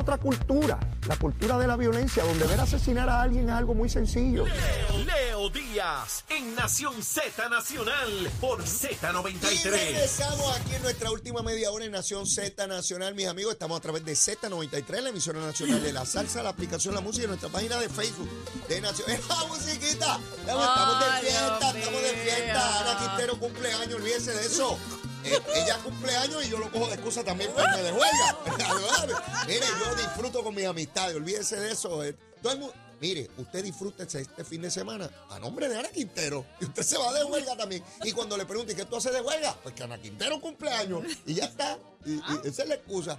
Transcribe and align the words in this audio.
otra 0.00 0.18
cultura, 0.18 0.78
la 1.06 1.16
cultura 1.16 1.58
de 1.58 1.66
la 1.66 1.76
violencia, 1.76 2.24
donde 2.24 2.46
ver 2.46 2.60
asesinar 2.60 3.08
a 3.08 3.22
alguien 3.22 3.48
es 3.48 3.54
algo 3.54 3.74
muy 3.74 3.88
sencillo. 3.88 4.46
Leo, 4.46 5.04
Leo 5.04 5.50
Díaz 5.50 6.24
en 6.28 6.54
Nación 6.54 7.02
Z 7.02 7.48
Nacional 7.48 8.30
por 8.40 8.60
Y 8.60 8.64
Z93. 8.64 9.62
regresamos 9.64 10.56
aquí 10.58 10.74
en 10.74 10.82
nuestra 10.82 11.10
última 11.10 11.42
media 11.42 11.70
hora 11.70 11.84
en 11.84 11.92
Nación 11.92 12.26
Z 12.26 12.66
Nacional, 12.66 13.14
mis 13.14 13.26
amigos. 13.26 13.52
Estamos 13.52 13.78
a 13.78 13.80
través 13.80 14.04
de 14.04 14.12
Z93, 14.12 15.00
la 15.00 15.10
emisora 15.10 15.40
nacional 15.40 15.82
de 15.82 15.92
la 15.92 16.06
salsa, 16.06 16.42
la 16.42 16.50
aplicación 16.50 16.94
La 16.94 17.00
Música 17.00 17.24
y 17.24 17.28
nuestra 17.28 17.50
página 17.50 17.76
de 17.78 17.88
Facebook 17.88 18.28
de 18.68 18.80
Nación. 18.80 19.10
¡Esa 19.10 19.46
musiquita! 19.46 20.18
Estamos 20.40 21.00
de 21.00 21.28
fiesta, 21.28 21.78
estamos 21.78 22.02
de 22.02 22.16
fiesta. 22.24 22.80
Ana 22.80 22.98
Quintero 22.98 23.38
cumpleaños, 23.38 23.94
olvídese 23.94 24.32
de 24.32 24.46
eso. 24.46 24.78
Eh, 25.24 25.38
ella 25.54 25.78
cumpleaños 25.84 26.44
y 26.44 26.48
yo 26.50 26.58
lo 26.58 26.70
cojo 26.70 26.86
de 26.88 26.94
excusa 26.94 27.22
también 27.24 27.52
para 27.52 27.70
irme 27.78 27.82
de 27.82 27.92
huelga. 27.92 28.38
Mire, 29.46 29.66
yo 29.78 29.94
disfruto 29.96 30.42
con 30.42 30.54
mis 30.54 30.66
amistades, 30.66 31.16
olvídese 31.16 31.56
de 31.56 31.72
eso. 31.72 32.02
eh. 32.04 32.16
Todo 32.42 32.52
el 32.52 32.60
Mire, 33.00 33.30
usted 33.38 33.64
disfrute 33.64 34.02
este 34.02 34.44
fin 34.44 34.60
de 34.60 34.70
semana 34.70 35.08
a 35.30 35.38
nombre 35.38 35.70
de 35.70 35.78
Ana 35.78 35.88
Quintero. 35.88 36.44
Y 36.60 36.66
usted 36.66 36.82
se 36.82 36.98
va 36.98 37.10
de 37.14 37.24
huelga 37.24 37.56
también. 37.56 37.82
Y 38.04 38.12
cuando 38.12 38.36
le 38.36 38.44
pregunte, 38.44 38.76
¿qué 38.76 38.84
tú 38.84 38.96
haces 38.96 39.12
de 39.14 39.22
huelga? 39.22 39.56
Pues 39.62 39.74
que 39.74 39.82
Ana 39.84 39.96
Quintero 39.98 40.38
cumpleaños. 40.38 41.02
Y 41.24 41.32
ya 41.34 41.46
está. 41.46 41.78
Y, 42.04 42.16
y 42.16 42.40
esa 42.44 42.62
es 42.62 42.68
la 42.68 42.74
excusa. 42.74 43.18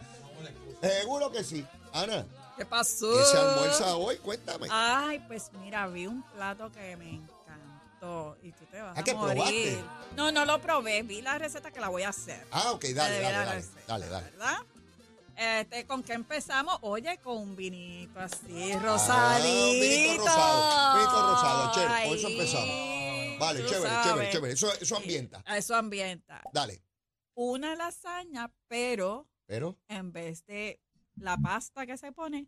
Seguro 0.81 1.31
que 1.31 1.43
sí. 1.43 1.65
Ana, 1.93 2.25
¿Qué 2.57 2.65
pasó? 2.65 3.11
¿qué 3.11 3.25
se 3.25 3.37
almuerza 3.37 3.95
hoy? 3.95 4.17
Cuéntame. 4.17 4.67
Ay, 4.69 5.19
pues 5.27 5.49
mira, 5.59 5.87
vi 5.87 6.05
un 6.05 6.21
plato 6.35 6.71
que 6.71 6.95
me 6.95 7.19
encantó 8.01 8.37
y 8.41 8.51
tú 8.51 8.65
te 8.65 8.81
vas 8.81 8.97
Ah, 8.97 8.99
a 8.99 9.03
¿que 9.03 9.13
morir. 9.13 9.35
probaste? 9.35 9.83
No, 10.15 10.31
no 10.31 10.45
lo 10.45 10.59
probé, 10.61 11.03
vi 11.03 11.21
la 11.21 11.37
receta 11.37 11.71
que 11.71 11.79
la 11.79 11.89
voy 11.89 12.03
a 12.03 12.09
hacer. 12.09 12.45
Ah, 12.51 12.71
ok, 12.71 12.83
dale, 12.85 13.19
dale, 13.21 13.37
dale. 13.37 13.55
receta, 13.55 13.81
Dale, 13.87 14.07
dale. 14.07 14.31
¿Verdad? 14.31 14.57
Este, 15.37 15.85
¿con 15.87 16.03
qué 16.03 16.13
empezamos? 16.13 16.77
Oye, 16.81 17.17
con 17.19 17.37
un 17.37 17.55
vinito 17.55 18.19
así, 18.19 18.73
Ah, 18.73 18.79
rosadito. 18.79 19.79
vinito 19.79 20.23
rosado, 20.23 20.97
vinito 20.97 21.29
rosado, 21.31 21.71
chévere, 21.73 22.07
con 22.07 22.17
eso 22.17 22.27
Ay, 22.27 22.33
empezamos. 22.33 23.39
Vale, 23.39 23.65
chévere, 23.65 23.89
sabes. 23.89 24.05
chévere, 24.07 24.31
chévere. 24.31 24.53
Eso, 24.53 24.73
eso 24.73 24.97
ambienta. 24.97 25.43
Eso 25.55 25.75
ambienta. 25.75 26.41
Dale. 26.53 26.83
Una 27.33 27.75
lasaña, 27.75 28.51
pero 28.67 29.27
Pero, 29.47 29.77
en 29.87 30.11
vez 30.11 30.45
de 30.45 30.79
la 31.15 31.37
pasta 31.37 31.85
que 31.87 31.97
se 31.97 32.11
pone, 32.11 32.47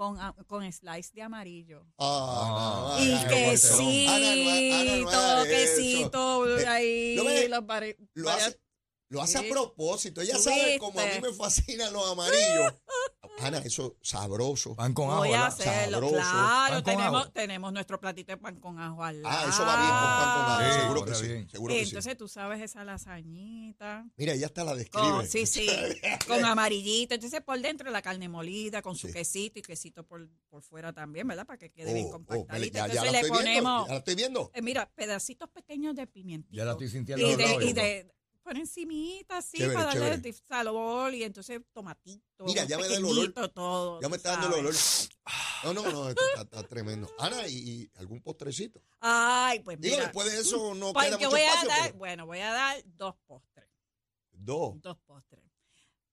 con, 0.00 0.16
con 0.46 0.72
slice 0.72 1.10
de 1.12 1.20
amarillo. 1.20 1.84
ah, 1.98 2.96
y 2.98 3.12
quesito, 3.28 5.44
quesito, 5.44 6.58
Eh, 6.58 6.66
ahí, 6.66 7.16
lo 7.16 7.24
los 8.14 8.58
Lo 9.10 9.20
hace, 9.20 9.38
a 9.38 9.42
Sí. 9.42 9.50
propósito. 9.50 10.20
Ella 10.20 10.34
¿Tú 10.36 10.42
sabe 10.44 10.78
como 10.78 10.98
a 11.00 11.04
mí 11.04 11.20
me 11.20 11.32
fascinan 11.32 11.92
los 11.92 12.10
amarillos. 12.10 12.74
Ana, 13.40 13.58
eso 13.58 13.96
sabroso. 14.02 14.74
Pan 14.76 14.92
con 14.92 15.08
ajo, 15.08 15.18
Voy 15.20 15.32
a 15.32 15.46
hacerlo, 15.46 15.98
Sabroso. 16.00 16.14
claro, 16.16 16.82
tenemos, 16.82 17.22
ajo. 17.22 17.30
tenemos 17.32 17.72
nuestro 17.72 17.98
platito 17.98 18.32
de 18.32 18.36
pan 18.36 18.60
con 18.60 18.78
ajo 18.78 19.02
al 19.02 19.22
Ah, 19.24 19.46
eso 19.48 19.64
va 19.64 19.76
bien 19.76 19.88
con 19.88 20.00
pan 20.00 20.34
con 20.34 20.52
ajo. 20.52 20.74
Sí, 20.74 20.80
seguro 20.80 21.04
que 21.06 21.14
sí. 21.14 21.26
bien. 21.28 21.48
Seguro 21.48 21.74
que 21.74 21.80
sí. 21.80 21.88
Entonces 21.90 22.16
tú 22.18 22.28
sabes 22.28 22.60
esa 22.60 22.84
lasañita. 22.84 24.04
Mira, 24.16 24.34
ella 24.34 24.46
hasta 24.46 24.62
la 24.64 24.74
describe. 24.74 25.10
Con, 25.10 25.26
sí, 25.26 25.46
sí, 25.46 25.66
con 26.26 26.44
amarillito. 26.44 27.14
Entonces 27.14 27.40
por 27.40 27.58
dentro 27.60 27.90
la 27.90 28.02
carne 28.02 28.28
molida, 28.28 28.82
con 28.82 28.94
su 28.94 29.06
Sí. 29.06 29.12
quesito 29.14 29.58
y 29.58 29.62
quesito 29.62 30.04
por, 30.04 30.28
por 30.50 30.62
fuera 30.62 30.92
también, 30.92 31.26
¿verdad? 31.26 31.46
Para 31.46 31.58
que 31.58 31.70
quede 31.70 31.94
bien 31.94 32.06
Oh, 32.06 32.08
oh, 32.08 32.12
compactadita. 32.12 32.86
ya, 32.88 32.94
ya 32.94 33.00
Entonces 33.00 33.12
la 33.12 33.12
le 33.12 33.22
viendo. 33.22 33.38
ponemos, 33.38 33.86
Ya 33.86 33.92
la 33.92 33.98
estoy 33.98 34.14
viendo. 34.14 34.50
eh, 34.54 34.62
mira, 34.62 34.90
pedacitos 34.94 35.48
pequeños 35.50 35.96
de 35.96 36.06
pimientito. 36.06 36.54
Ya 36.56 36.64
la 36.64 36.72
estoy 36.72 36.88
sintiendo. 36.88 37.26
y 37.30 37.36
de, 37.36 37.72
de 37.72 38.12
por 38.42 38.56
encimita 38.56 39.38
así 39.38 39.58
Chévere, 39.58 39.74
para 39.74 39.86
darle 39.86 40.00
chévere. 40.10 40.28
el 40.28 40.34
sabor 40.34 41.14
y 41.14 41.22
entonces 41.24 41.60
tomatito 41.72 42.44
Mira, 42.44 42.64
ya 42.64 42.78
me 42.78 42.88
da 42.88 42.96
el 42.96 43.04
olor. 43.04 43.32
todo 43.52 44.00
Ya 44.00 44.08
me 44.08 44.16
está 44.16 44.32
dando 44.32 44.48
el 44.56 44.66
olor. 44.66 44.74
No, 45.62 45.74
no, 45.74 45.82
no, 45.92 46.08
esto 46.08 46.22
está, 46.30 46.42
está 46.42 46.62
tremendo. 46.68 47.08
Ana, 47.18 47.46
¿y, 47.46 47.54
y 47.54 47.90
algún 47.98 48.20
postrecito? 48.22 48.82
ay 49.00 49.60
pues 49.60 49.78
Digo, 49.80 49.94
mira 49.96 50.06
después 50.06 50.32
de 50.32 50.40
eso 50.40 50.74
no 50.74 50.92
pues 50.92 51.06
queda 51.06 51.18
yo 51.18 51.26
mucho 51.28 51.30
voy 51.30 51.40
a 51.40 51.48
espacio. 51.48 51.68
dar 51.68 51.82
pero- 51.86 51.98
bueno 51.98 52.26
voy 52.26 52.38
a 52.40 52.52
dar 52.52 52.82
dos 52.86 53.14
postres 53.26 53.68
Dos. 54.32 54.80
dos 54.80 54.96
postres 55.06 55.44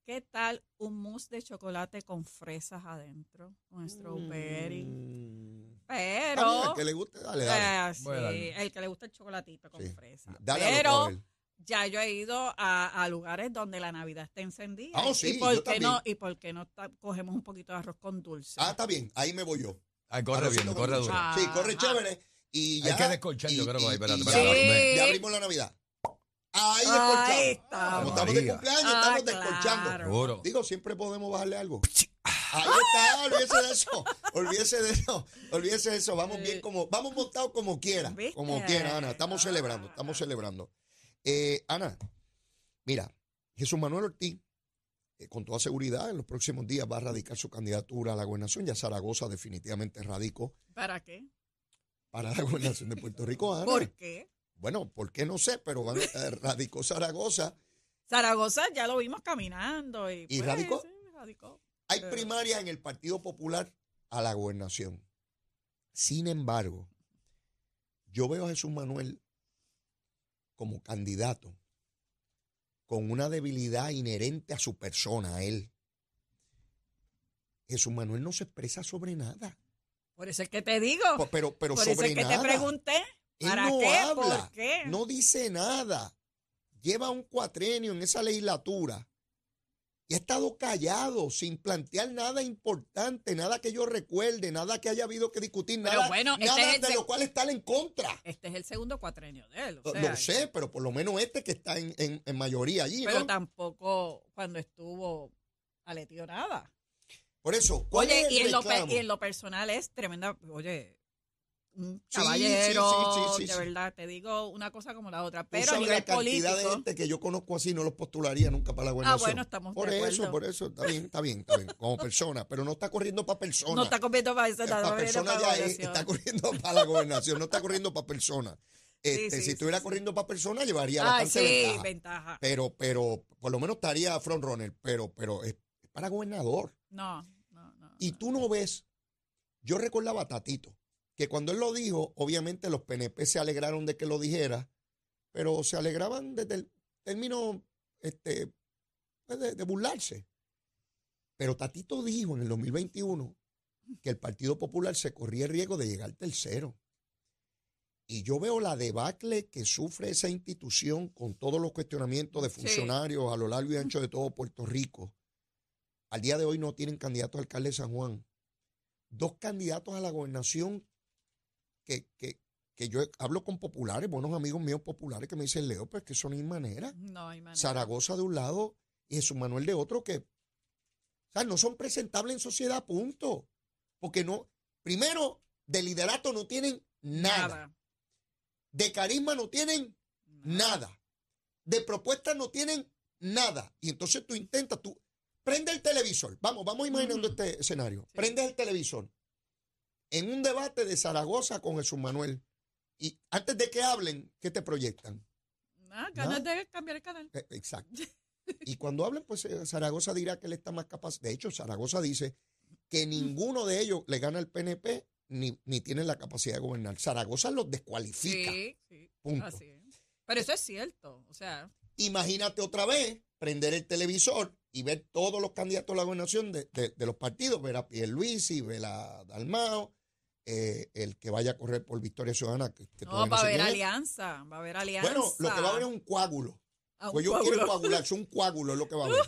qué 0.06 0.22
tal 0.22 0.64
un 0.78 0.98
mousse 1.02 1.30
de 1.30 1.42
chocolate 1.42 2.02
con 2.02 2.26
fresas 2.26 2.84
adentro 2.86 3.56
con 3.70 3.90
strawberry 3.90 4.84
Mm. 4.86 5.48
Pero 5.88 6.64
al 6.64 6.74
que 6.76 6.84
le 6.84 6.92
guste, 6.92 7.20
dale, 7.22 7.46
dale. 7.46 7.92
eh, 7.92 7.94
sí, 7.94 8.10
a 8.10 8.62
el 8.62 8.72
que 8.74 8.82
le 8.82 8.88
gusta 8.88 9.06
el 9.06 9.12
chocolatito 9.14 9.72
con 9.72 9.82
Sí. 9.82 9.90
fresa 9.94 10.36
Dale 10.42 10.66
a 10.66 10.78
pero 10.78 10.92
Robert. 11.06 11.22
Ya 11.60 11.86
yo 11.88 12.00
he 12.00 12.12
ido 12.12 12.54
a, 12.58 12.88
a 13.04 13.10
lugares 13.10 13.52
donde 13.52 13.80
la 13.80 13.92
Navidad 13.92 14.26
está 14.26 14.42
encendida. 14.42 14.98
Ah, 14.98 15.04
oh, 15.08 15.14
sí, 15.14 15.32
¿Y 15.32 15.38
por 15.38 15.54
yo 15.56 15.64
qué 15.64 15.80
no, 15.80 16.02
y 16.06 16.16
por 16.16 16.38
qué 16.40 16.54
no 16.54 16.68
cogemos 17.00 17.36
un 17.36 17.44
poquito 17.44 17.74
de 17.74 17.80
arroz 17.80 17.96
con 18.00 18.22
dulce? 18.22 18.54
Ah, 18.58 18.72
está 18.72 18.86
bien, 18.86 19.12
ahí 19.16 19.34
me 19.34 19.44
voy 19.44 19.62
yo. 19.64 19.78
Ay, 20.10 20.24
corre 20.24 20.38
Arrocito 20.46 20.64
bien, 20.64 20.74
corre 20.76 20.98
duro. 20.98 21.14
Ah. 21.16 21.36
Sí, 21.38 21.46
corre 21.48 21.74
Ajá. 21.74 21.88
chévere. 21.88 22.20
Y 22.52 22.82
ya, 22.82 22.92
Hay 22.94 22.98
que 22.98 23.10
descolchar, 23.10 23.52
yo 23.52 23.66
creo 23.66 23.80
que 23.80 23.86
ahí, 23.88 23.94
espérate, 23.94 24.20
espérate, 24.22 24.96
ya, 24.96 25.04
abrimos 25.04 25.32
la 25.32 25.40
Navidad. 25.42 25.76
Ahí 26.54 26.86
Ahí 26.86 26.86
descolchamos. 26.86 27.30
estamos. 27.40 27.98
Como 28.00 28.10
estamos 28.10 28.34
de 28.36 28.48
cumpleaños, 28.48 28.84
Ah, 28.86 29.00
estamos 29.02 29.26
descolchando. 29.26 29.84
claro. 29.90 30.42
Digo, 30.44 30.64
siempre 30.64 30.96
podemos 30.96 31.32
bajarle 31.32 31.58
algo. 31.58 31.82
Ahí 32.54 32.64
está, 32.64 33.26
olvídese 33.26 33.62
de 33.62 33.72
eso. 33.74 34.06
Olvídese 34.34 34.82
de 34.82 34.90
eso. 34.92 35.28
Olvídese 35.52 35.90
de 35.92 35.98
eso. 35.98 36.16
Vamos 36.16 36.42
bien 36.42 36.62
como, 36.62 36.88
vamos 36.88 37.14
montados 37.14 37.52
como 37.52 37.80
quiera. 37.80 38.10
¿Viste? 38.12 38.34
Como 38.34 38.64
quiera, 38.66 38.98
Ana. 38.98 39.12
Estamos 39.12 39.44
celebrando, 39.44 39.88
estamos 39.88 40.18
celebrando. 40.18 40.72
Eh, 41.24 41.64
Ana, 41.68 41.98
mira, 42.86 43.14
Jesús 43.56 43.78
Manuel 43.80 44.06
Ortiz, 44.06 44.40
eh, 45.20 45.28
con 45.28 45.44
toda 45.46 45.60
seguridad, 45.60 46.10
en 46.10 46.18
los 46.18 46.26
próximos 46.26 46.66
días 46.68 46.88
va 46.90 46.98
a 46.98 47.02
radicar 47.02 47.36
su 47.38 47.50
candidatura 47.50 48.14
a 48.14 48.16
la 48.16 48.24
gobernación. 48.24 48.66
Ya 48.66 48.76
Zaragoza 48.76 49.28
definitivamente 49.28 50.02
radicó 50.04 50.54
¿Para 50.74 51.04
qué? 51.04 51.28
para 52.12 52.32
la 52.32 52.42
gobernación 52.44 52.90
de 52.90 52.98
Puerto 52.98 53.26
Rico. 53.26 53.54
Ana. 53.56 53.66
¿Por 53.66 53.92
qué? 53.96 54.32
Bueno, 54.56 54.92
¿por 54.92 55.12
qué 55.12 55.26
no 55.26 55.38
sé? 55.38 55.58
Pero 55.60 55.84
van, 55.84 55.98
eh, 55.98 56.30
radicó 56.42 56.84
Zaragoza. 56.84 57.56
Zaragoza 58.10 58.64
ya 58.74 58.88
lo 58.88 58.98
vimos 58.98 59.22
caminando. 59.22 60.10
¿Y, 60.12 60.26
¿Y 60.30 60.38
pues, 60.40 60.46
radicó? 60.46 60.82
sí, 60.82 60.88
radicó. 61.14 61.62
Hay 61.90 62.00
Eh. 62.00 62.10
primarias 62.10 62.62
en 62.62 62.68
el 62.68 62.80
Partido 62.80 63.22
Popular 63.22 63.74
a 64.10 64.22
la 64.22 64.34
gobernación. 64.34 65.04
Sin 65.94 66.28
embargo, 66.28 66.88
yo 68.08 68.28
veo 68.30 68.46
a 68.46 68.50
Jesús 68.50 68.72
Manuel 68.72 69.22
como 70.58 70.82
candidato 70.84 71.56
con 72.86 73.10
una 73.12 73.30
debilidad 73.30 73.90
inherente 73.92 74.54
a 74.54 74.60
su 74.60 74.78
persona, 74.78 75.36
a 75.38 75.44
él. 75.44 75.72
Jesús 77.70 77.94
Manuel 77.94 78.24
no 78.24 78.32
se 78.32 78.46
expresa 78.46 78.84
sobre 78.84 79.16
nada. 79.16 79.58
Por 80.16 80.30
eso 80.30 80.42
es 80.42 80.50
que 80.50 80.62
te 80.62 80.80
digo. 80.80 81.04
Pero, 81.32 81.58
pero 81.58 81.76
Por 81.76 81.84
eso 81.88 81.96
sobre 81.96 82.10
es 82.10 82.16
que 82.16 82.24
nada. 82.24 82.42
te 82.42 82.48
pregunté. 82.48 82.96
Él 83.40 83.50
¿Para 83.50 83.70
no 83.70 83.80
qué? 83.80 83.88
habla, 83.98 84.38
¿Por 84.40 84.52
qué? 84.52 84.84
no 84.88 85.06
dice 85.06 85.50
nada. 85.50 86.16
Lleva 86.82 87.10
un 87.10 87.24
cuatrenio 87.24 87.92
en 87.92 88.02
esa 88.02 88.24
legislatura 88.24 89.08
y 90.10 90.14
ha 90.14 90.18
estado 90.18 90.58
callado, 90.58 91.30
sin 91.30 91.58
plantear 91.58 92.12
nada 92.12 92.42
importante, 92.42 93.36
nada 93.36 93.60
que 93.60 93.74
yo 93.74 93.86
recuerde, 93.86 94.52
nada 94.52 94.80
que 94.80 94.88
haya 94.90 95.04
habido 95.04 95.32
que 95.32 95.40
discutir, 95.42 95.82
Pero 95.84 95.96
nada, 95.96 96.08
bueno, 96.08 96.34
este 96.40 96.46
nada 96.46 96.76
es 96.76 96.82
de 96.82 96.94
lo 96.94 97.06
cual 97.06 97.22
estar 97.24 97.50
en 97.50 97.60
contra. 97.62 98.10
Este 98.24 98.48
es 98.48 98.56
el 98.56 98.64
segundo 98.64 99.00
cuatrenio 99.00 99.46
de 99.50 99.68
él. 99.70 99.82
o 99.84 99.88
Lo- 99.88 99.92
sea, 100.00 100.10
lo 100.12 100.16
sé, 100.16 100.48
pero 100.48 100.72
por 100.72 100.82
lo 100.82 100.92
menos 100.92 101.22
este 101.22 101.44
que 101.44 101.52
está 101.52 101.78
en, 101.78 101.94
en- 101.98 102.22
en 102.26 102.38
mayoría 102.38 102.86
allí, 102.86 103.04
Pero 103.06 103.20
¿no? 103.20 103.26
tampoco 103.26 104.24
cuando 104.34 104.60
estuvo 104.60 105.32
aletió 105.84 106.26
nada. 106.26 106.72
Por 107.42 107.56
eso, 107.56 107.86
¿cuál 107.90 108.08
Oye, 108.08 108.22
es 108.22 108.28
el 108.28 108.34
y 108.34 108.38
en, 108.40 108.52
lo, 108.52 108.62
y 108.90 108.96
en 108.98 109.08
lo 109.08 109.20
personal 109.20 109.70
es 109.70 109.92
tremenda, 109.92 110.38
oye, 110.50 110.97
un 111.78 112.04
caballero, 112.12 112.90
sí, 112.90 113.22
sí, 113.38 113.48
sí, 113.48 113.54
de 113.54 113.58
verdad, 113.66 113.94
te 113.94 114.08
digo 114.08 114.50
una 114.50 114.72
cosa 114.72 114.94
como 114.94 115.10
la 115.12 115.24
otra, 115.24 115.44
pero 115.48 115.64
a 115.64 115.66
sabes 115.68 115.82
nivel 115.82 115.96
la 116.00 116.04
cantidad 116.06 116.16
político, 116.18 116.56
de 116.56 116.76
gente 116.76 116.96
que 116.96 117.08
yo 117.08 117.20
conozco 117.20 117.56
así 117.56 117.74
no 117.74 117.84
los 117.84 117.94
postularía 117.94 118.52
nunca 118.52 118.74
para 118.74 118.88
la 118.88 118.92
gobernación. 118.92 119.22
Ah, 119.22 119.26
bueno, 119.26 119.42
estamos 119.44 119.74
Por 119.76 119.90
de 119.90 120.08
eso, 120.08 120.32
por 120.32 120.44
eso, 120.44 120.68
está 120.68 120.86
bien, 120.86 121.06
está 121.06 121.22
bien, 121.22 121.40
está 121.40 121.56
bien, 121.58 121.70
como 121.78 121.98
persona, 121.98 122.48
pero 122.48 122.64
no 122.64 122.72
está 122.74 122.90
corriendo 122.90 123.26
para 123.26 123.40
persona. 123.40 123.76
no 123.76 123.84
está 123.84 124.00
comiendo 124.00 124.34
para 124.36 124.48
eso, 124.48 124.66
para 124.66 124.82
no 124.82 124.88
viene 124.96 125.04
persona 125.04 125.34
para 125.34 125.58
ya 125.58 125.66
es- 125.66 125.80
está 125.80 126.04
corriendo 126.06 126.52
para 126.62 126.74
la 126.74 126.84
gobernación, 126.84 127.40
no 127.40 127.46
está 127.46 127.62
corriendo 127.62 127.94
para 127.94 128.08
persona. 128.08 128.58
Este, 129.04 129.30
sí, 129.30 129.38
si 129.38 129.44
sí, 129.44 129.52
estuviera 129.52 129.78
sí. 129.78 129.84
corriendo 129.84 130.14
para 130.14 130.26
persona, 130.28 130.66
llevaría 130.66 131.04
bastante 131.04 131.40
sí, 131.40 131.64
ventaja. 131.64 131.84
ventaja. 131.84 132.38
Pero, 132.42 132.74
pero, 132.76 133.24
por 133.40 133.52
lo 133.52 133.60
menos 133.60 133.76
estaría 133.76 134.20
front 134.20 134.44
runner, 134.44 134.74
pero, 134.82 135.14
pero 135.14 135.44
es 135.44 135.56
es 135.84 135.90
para 135.92 136.10
gobernador. 136.10 136.74
No, 136.90 137.22
no, 137.52 137.74
no. 137.76 137.92
Y 138.00 138.12
no. 138.12 138.18
tú 138.18 138.32
no 138.32 138.50
ves, 138.50 138.86
yo 139.62 139.78
recordaba 139.78 140.24
a 140.24 140.28
Tatito, 140.28 140.76
que 141.18 141.28
cuando 141.28 141.52
él 141.52 141.60
lo 141.60 141.74
dijo, 141.74 142.14
obviamente 142.16 142.70
los 142.70 142.84
PNP 142.84 143.26
se 143.26 143.40
alegraron 143.40 143.86
de 143.86 143.98
que 143.98 144.06
lo 144.06 144.20
dijera, 144.20 144.70
pero 145.32 145.64
se 145.64 145.76
alegraban 145.76 146.36
desde 146.36 146.56
el 146.56 146.72
término 147.04 147.64
este, 148.00 148.54
pues, 149.26 149.40
de, 149.40 149.56
de 149.56 149.64
burlarse. 149.64 150.28
Pero 151.38 151.58
Tatito 151.58 152.04
dijo 152.04 152.36
en 152.36 152.44
el 152.44 152.50
2021 152.50 153.36
que 154.02 154.10
el 154.10 154.18
Partido 154.18 154.58
Popular 154.60 154.96
se 154.96 155.14
corría 155.14 155.46
el 155.46 155.52
riesgo 155.52 155.78
de 155.78 155.88
llegar 155.88 156.14
tercero. 156.14 156.78
Y 158.10 158.24
yo 158.24 158.40
veo 158.40 158.60
la 158.60 158.76
debacle 158.78 159.50
que 159.50 159.66
sufre 159.66 160.10
esa 160.12 160.30
institución 160.30 161.10
con 161.10 161.34
todos 161.36 161.60
los 161.60 161.74
cuestionamientos 161.74 162.42
de 162.42 162.50
Sí. 162.50 162.62
funcionarios 162.62 163.34
a 163.34 163.38
lo 163.38 163.48
largo 163.48 163.74
y 163.74 163.78
ancho 163.78 164.00
de 164.00 164.08
todo 164.08 164.34
Puerto 164.36 164.66
Rico. 164.66 165.14
al 166.10 166.22
día 166.22 166.38
de 166.38 166.46
hoy 166.46 166.58
no 166.58 166.74
tienen 166.74 166.96
candidato 166.96 167.38
a 167.38 167.42
alcalde 167.42 167.68
de 167.70 167.74
San 167.74 167.92
Juan. 167.92 168.26
Dos 169.10 169.36
candidatos 169.40 169.94
a 169.94 170.00
la 170.00 170.10
gobernación 170.10 170.88
que, 171.88 172.08
que, 172.18 172.40
que 172.76 172.90
yo 172.90 173.02
hablo 173.18 173.44
con 173.44 173.60
populares, 173.60 174.10
buenos 174.10 174.34
amigos 174.34 174.62
míos 174.62 174.82
populares 174.82 175.28
que 175.28 175.36
me 175.36 175.44
dicen, 175.44 175.68
Leo, 175.68 175.88
pues 175.88 176.04
que 176.04 176.14
eso 176.14 176.30
no 176.30 176.38
manera. 176.44 176.94
No 176.96 177.30
hay 177.30 177.42
manera. 177.42 177.60
Zaragoza 177.60 178.16
de 178.16 178.22
un 178.22 178.36
lado 178.36 178.78
y 179.08 179.16
Jesús 179.16 179.38
Manuel 179.38 179.66
de 179.66 179.74
otro 179.74 180.04
que, 180.04 180.18
o 180.18 180.26
sea, 181.34 181.44
no 181.46 181.58
son 181.58 181.76
presentables 181.78 182.34
en 182.34 182.40
sociedad, 182.40 182.86
punto. 182.86 183.50
Porque 184.00 184.24
no, 184.24 184.50
primero, 184.84 185.42
de 185.66 185.82
liderato 185.82 186.34
no 186.34 186.46
tienen 186.46 186.86
nada. 187.02 187.76
De 188.72 188.92
carisma 188.92 189.34
no 189.34 189.50
tienen 189.50 189.98
nada. 190.26 191.02
De 191.64 191.82
propuestas 191.82 192.36
no 192.36 192.52
tienen 192.52 192.92
nada. 193.20 193.76
Y 193.80 193.90
entonces 193.90 194.26
tú 194.28 194.36
intentas, 194.36 194.82
tú, 194.82 195.02
prende 195.44 195.72
el 195.72 195.82
televisor. 195.82 196.38
Vamos, 196.42 196.64
vamos 196.64 196.88
imaginando 196.88 197.30
este 197.30 197.60
escenario. 197.60 198.06
Sí. 198.12 198.18
Prende 198.18 198.46
el 198.46 198.56
televisor. 198.56 199.10
En 200.10 200.32
un 200.32 200.42
debate 200.44 200.86
de 200.86 200.96
Zaragoza 200.98 201.60
con 201.60 201.78
Jesús 201.78 202.00
Manuel. 202.00 202.42
Y 202.98 203.20
antes 203.30 203.58
de 203.58 203.70
que 203.70 203.82
hablen, 203.84 204.32
¿qué 204.40 204.50
te 204.52 204.62
proyectan? 204.62 205.26
Ganas 206.14 206.44
de 206.44 206.68
cambiar 206.70 206.98
el 206.98 207.02
canal. 207.02 207.30
Eh, 207.34 207.46
Exacto. 207.52 208.04
Y 208.62 208.78
cuando 208.78 209.04
hablen, 209.06 209.24
pues 209.26 209.44
eh, 209.46 209.66
Zaragoza 209.66 210.14
dirá 210.14 210.40
que 210.40 210.48
él 210.48 210.54
está 210.54 210.72
más 210.72 210.86
capaz. 210.86 211.20
De 211.20 211.32
hecho, 211.32 211.52
Zaragoza 211.52 212.00
dice 212.02 212.36
que 212.90 213.06
ninguno 213.06 213.66
de 213.66 213.82
ellos 213.82 214.04
le 214.08 214.20
gana 214.20 214.40
al 214.40 214.48
PNP 214.50 215.06
ni, 215.30 215.60
ni 215.66 215.82
tiene 215.82 216.06
la 216.06 216.18
capacidad 216.18 216.56
de 216.56 216.62
gobernar. 216.62 216.98
Zaragoza 216.98 217.52
los 217.52 217.70
descualifica. 217.70 218.52
Sí, 218.52 218.78
sí. 218.88 219.12
Punto. 219.22 219.46
Así 219.46 219.66
es. 219.66 220.02
Pero 220.26 220.40
eso 220.40 220.54
es 220.54 220.62
cierto. 220.62 221.26
O 221.30 221.34
sea, 221.34 221.70
Imagínate 221.98 222.62
otra 222.62 222.86
vez 222.86 223.20
prender 223.40 223.74
el 223.74 223.86
televisor 223.86 224.56
y 224.72 224.84
ver 224.84 225.06
todos 225.12 225.42
los 225.42 225.52
candidatos 225.52 225.94
a 225.94 225.98
la 225.98 226.04
gobernación 226.04 226.52
de, 226.52 226.70
de- 226.72 226.90
de 226.96 227.06
los 227.06 227.16
partidos, 227.18 227.62
ver 227.62 227.76
a 227.76 227.88
Pierluisi, 227.88 228.62
ver 228.62 228.86
a 228.86 229.26
Dalmao, 229.26 229.94
eh, 230.50 230.90
el 230.94 231.18
que 231.18 231.30
vaya 231.30 231.52
a 231.52 231.58
correr 231.58 231.86
por 231.86 232.00
Victoria 232.02 232.34
Ciudadana. 232.34 232.72
Que, 232.74 232.88
que 232.98 233.06
no, 233.06 233.28
va 233.30 233.38
a 233.38 233.42
haber 233.42 233.60
alianza. 233.62 234.44
Va 234.46 234.56
a 234.58 234.60
haber 234.62 234.78
alianza. 234.78 235.12
Bueno, 235.12 235.34
lo 235.40 235.54
que 235.54 235.62
va 235.62 235.68
a 235.68 235.72
haber 235.72 235.82
es 235.84 235.88
un 235.90 236.00
coágulo. 236.00 236.60
Ah, 237.00 237.12
Pues 237.12 237.26
yo 237.26 237.32
coágulo. 237.32 237.52
quiero 237.52 237.68
coagularse, 237.68 238.14
un 238.14 238.26
coágulo 238.26 238.74
es 238.74 238.80
lo 238.80 238.88
que 238.88 238.96
va 238.96 239.04
a 239.04 239.08
haber. 239.08 239.20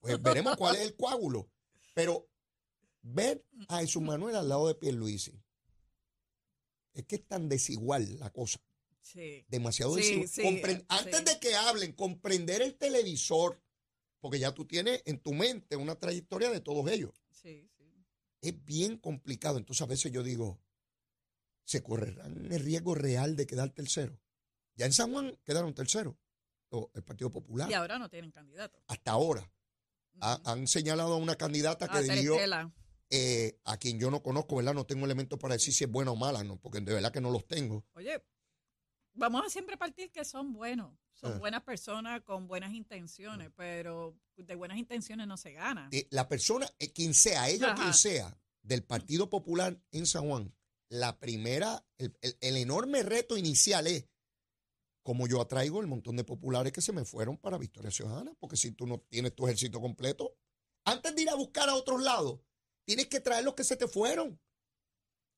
Pues 0.00 0.22
veremos 0.22 0.56
cuál 0.56 0.74
es 0.76 0.82
el 0.82 0.96
coágulo. 0.96 1.48
Pero 1.94 2.26
ver 3.02 3.44
a 3.68 3.80
Jesús 3.80 4.02
Manuel 4.02 4.34
al 4.34 4.48
lado 4.48 4.66
de 4.66 4.74
Pierluisi, 4.74 5.38
es 6.94 7.04
que 7.06 7.16
es 7.16 7.26
tan 7.26 7.48
desigual 7.48 8.18
la 8.18 8.30
cosa. 8.30 8.58
Sí. 9.00 9.44
Demasiado 9.48 9.94
Sí, 9.96 10.00
desigual. 10.20 10.28
sí, 10.28 10.42
Compren- 10.42 10.80
eh, 10.82 10.86
Antes 10.88 11.24
de 11.24 11.38
que 11.40 11.54
hablen, 11.54 11.92
comprender 11.92 12.62
el 12.62 12.76
televisor, 12.76 13.60
porque 14.20 14.38
ya 14.38 14.52
tú 14.54 14.64
tienes 14.66 15.02
en 15.06 15.18
tu 15.20 15.32
mente 15.34 15.76
una 15.76 15.96
trayectoria 15.96 16.50
de 16.50 16.60
todos 16.60 16.88
ellos. 16.90 17.10
Sí, 17.30 17.68
sí. 17.76 18.04
Es 18.40 18.64
bien 18.64 18.96
complicado. 18.98 19.58
Entonces 19.58 19.82
a 19.82 19.86
veces 19.86 20.12
yo 20.12 20.22
digo, 20.22 20.60
¿se 21.64 21.82
correrán 21.82 22.50
el 22.52 22.60
riesgo 22.60 22.94
real 22.94 23.36
de 23.36 23.46
quedar 23.46 23.70
tercero? 23.70 24.18
Ya 24.74 24.86
en 24.86 24.92
San 24.92 25.12
Juan 25.12 25.38
quedaron 25.44 25.74
terceros, 25.74 26.14
o 26.70 26.90
el 26.94 27.02
Partido 27.02 27.30
Popular, 27.30 27.70
Y 27.70 27.74
ahora 27.74 27.98
no 27.98 28.08
tienen 28.08 28.30
candidato. 28.30 28.82
hasta 28.88 29.10
ahora. 29.10 29.50
Ha- 30.20 30.40
han 30.44 30.66
señalado 30.66 31.14
a 31.14 31.16
una 31.16 31.36
candidata 31.36 31.88
que 31.88 31.98
Ah, 31.98 32.00
dirigió, 32.02 32.36
eh, 33.10 33.58
a 33.64 33.76
quien 33.76 33.98
yo 33.98 34.10
no 34.10 34.22
conozco, 34.22 34.56
¿verdad? 34.56 34.74
No 34.74 34.84
tengo 34.86 35.04
elementos 35.04 35.38
para 35.38 35.54
decir 35.54 35.72
si 35.74 35.84
es 35.84 35.90
buena 35.90 36.10
o 36.12 36.16
mala, 36.16 36.42
¿no? 36.44 36.58
Porque 36.58 36.80
de 36.80 36.94
verdad 36.94 37.12
que 37.12 37.20
no 37.20 37.30
los 37.30 37.46
tengo. 37.46 37.84
Oye, 37.94 38.22
vamos 39.14 39.42
a 39.46 39.50
siempre 39.50 39.76
partir 39.76 40.10
que 40.10 40.24
son 40.24 40.52
buenos. 40.52 40.94
Son 41.12 41.34
Ah. 41.34 41.38
buenas 41.38 41.62
personas 41.62 42.22
con 42.22 42.46
buenas 42.48 42.72
intenciones, 42.72 43.50
pero 43.56 44.18
de 44.36 44.54
buenas 44.54 44.78
intenciones 44.78 45.26
no 45.26 45.36
se 45.36 45.52
gana. 45.52 45.88
Eh, 45.92 46.06
la 46.10 46.26
persona, 46.28 46.66
eh, 46.78 46.90
quien 46.92 47.12
sea, 47.14 47.48
ella 47.48 47.72
o 47.72 47.74
quien 47.76 47.92
sea, 47.94 48.36
del 48.62 48.82
Partido 48.82 49.28
Popular 49.28 49.78
en 49.92 50.06
San 50.06 50.26
Juan, 50.28 50.54
la 50.92 51.18
primera, 51.18 51.84
el, 51.96 52.14
el- 52.20 52.36
el 52.40 52.56
enorme 52.58 53.02
reto 53.02 53.38
inicial 53.38 53.86
es 53.86 54.06
cómo 55.02 55.26
yo 55.26 55.40
atraigo 55.40 55.80
el 55.80 55.86
montón 55.86 56.16
de 56.16 56.24
populares 56.24 56.70
que 56.72 56.82
se 56.82 56.92
me 56.92 57.04
fueron 57.06 57.38
para 57.38 57.56
Victoria 57.56 57.90
Ciudadana, 57.90 58.34
porque 58.38 58.56
si 58.58 58.72
tú 58.72 58.86
no 58.86 59.00
tienes 59.00 59.34
tu 59.34 59.46
ejército 59.46 59.80
completo, 59.80 60.36
antes 60.84 61.14
de 61.14 61.22
ir 61.22 61.30
a 61.30 61.34
buscar 61.34 61.68
a 61.68 61.74
otros 61.74 62.02
lados, 62.02 62.40
tienes 62.84 63.06
que 63.06 63.20
traer 63.20 63.42
los 63.44 63.54
que 63.54 63.64
se 63.64 63.76
te 63.76 63.88
fueron. 63.88 64.38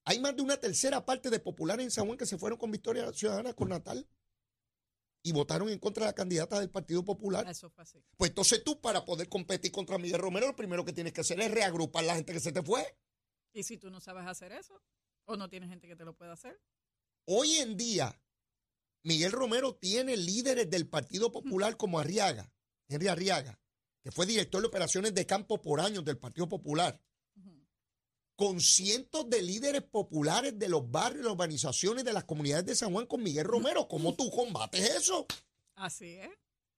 Hay 0.06 0.18
más 0.18 0.34
de 0.36 0.42
una 0.42 0.56
tercera 0.58 1.04
parte 1.06 1.30
de 1.30 1.38
populares 1.38 1.84
en 1.84 1.90
San 1.90 2.06
Juan 2.06 2.18
que 2.18 2.26
se 2.26 2.36
fueron 2.36 2.58
con 2.58 2.70
Victoria 2.70 3.12
Ciudadana, 3.12 3.54
con 3.54 3.68
Natal, 3.68 4.06
y 5.22 5.32
votaron 5.32 5.68
en 5.70 5.78
contra 5.78 6.04
de 6.04 6.10
la 6.10 6.14
candidata 6.14 6.58
del 6.60 6.68
Partido 6.70 7.04
Popular. 7.04 7.48
Eso 7.48 7.70
fue 7.70 7.84
así. 7.84 8.04
Pues 8.18 8.30
entonces 8.32 8.62
tú, 8.64 8.80
para 8.80 9.04
poder 9.06 9.28
competir 9.28 9.70
contra 9.72 9.96
Miguel 9.98 10.20
Romero, 10.20 10.48
lo 10.48 10.56
primero 10.56 10.84
que 10.84 10.92
tienes 10.92 11.12
que 11.14 11.22
hacer 11.22 11.40
es 11.40 11.50
reagrupar 11.50 12.04
la 12.04 12.16
gente 12.16 12.32
que 12.34 12.40
se 12.40 12.52
te 12.52 12.62
fue. 12.62 12.98
Y 13.54 13.62
si 13.62 13.78
tú 13.78 13.88
no 13.88 14.00
sabes 14.00 14.26
hacer 14.26 14.52
eso, 14.52 14.82
o 15.26 15.37
no 15.37 15.49
tienes 15.49 15.71
gente 15.71 15.88
que 15.88 15.97
te 15.97 16.05
lo 16.05 16.17
pueda 16.17 16.32
hacer, 16.32 16.61
Hoy 17.26 17.56
en 17.56 17.79
día, 17.79 18.21
Miguel 19.03 19.32
Romero 19.32 19.75
tiene 19.76 20.15
líderes 20.15 20.69
del 20.69 20.87
Partido 20.87 21.32
Popular 21.32 21.79
como 21.79 21.99
Arriaga, 21.99 22.53
Henry 22.87 23.09
Arriaga, 23.09 23.59
que 24.03 24.12
fue 24.12 24.26
director 24.26 24.61
de 24.61 24.69
operaciones 24.69 25.15
de 25.15 25.25
campo 25.25 25.62
por 25.62 25.81
años 25.81 26.05
del 26.05 26.19
Partido 26.19 26.50
Popular, 26.50 27.00
con 28.37 28.61
cientos 28.61 29.31
de 29.31 29.41
líderes 29.41 29.82
populares 29.85 30.59
de 30.59 30.69
los 30.69 30.91
barrios, 30.91 31.25
las 31.25 31.32
urbanizaciones, 31.32 32.05
de 32.05 32.12
las 32.12 32.25
comunidades 32.25 32.67
de 32.67 32.76
San 32.76 32.93
Juan 32.93 33.06
con 33.06 33.23
Miguel 33.23 33.47
Romero. 33.47 33.88
¿Cómo 33.88 34.15
tú 34.15 34.31
combates 34.31 34.91
eso? 34.91 35.26
así 35.76 36.17
es. 36.17 36.31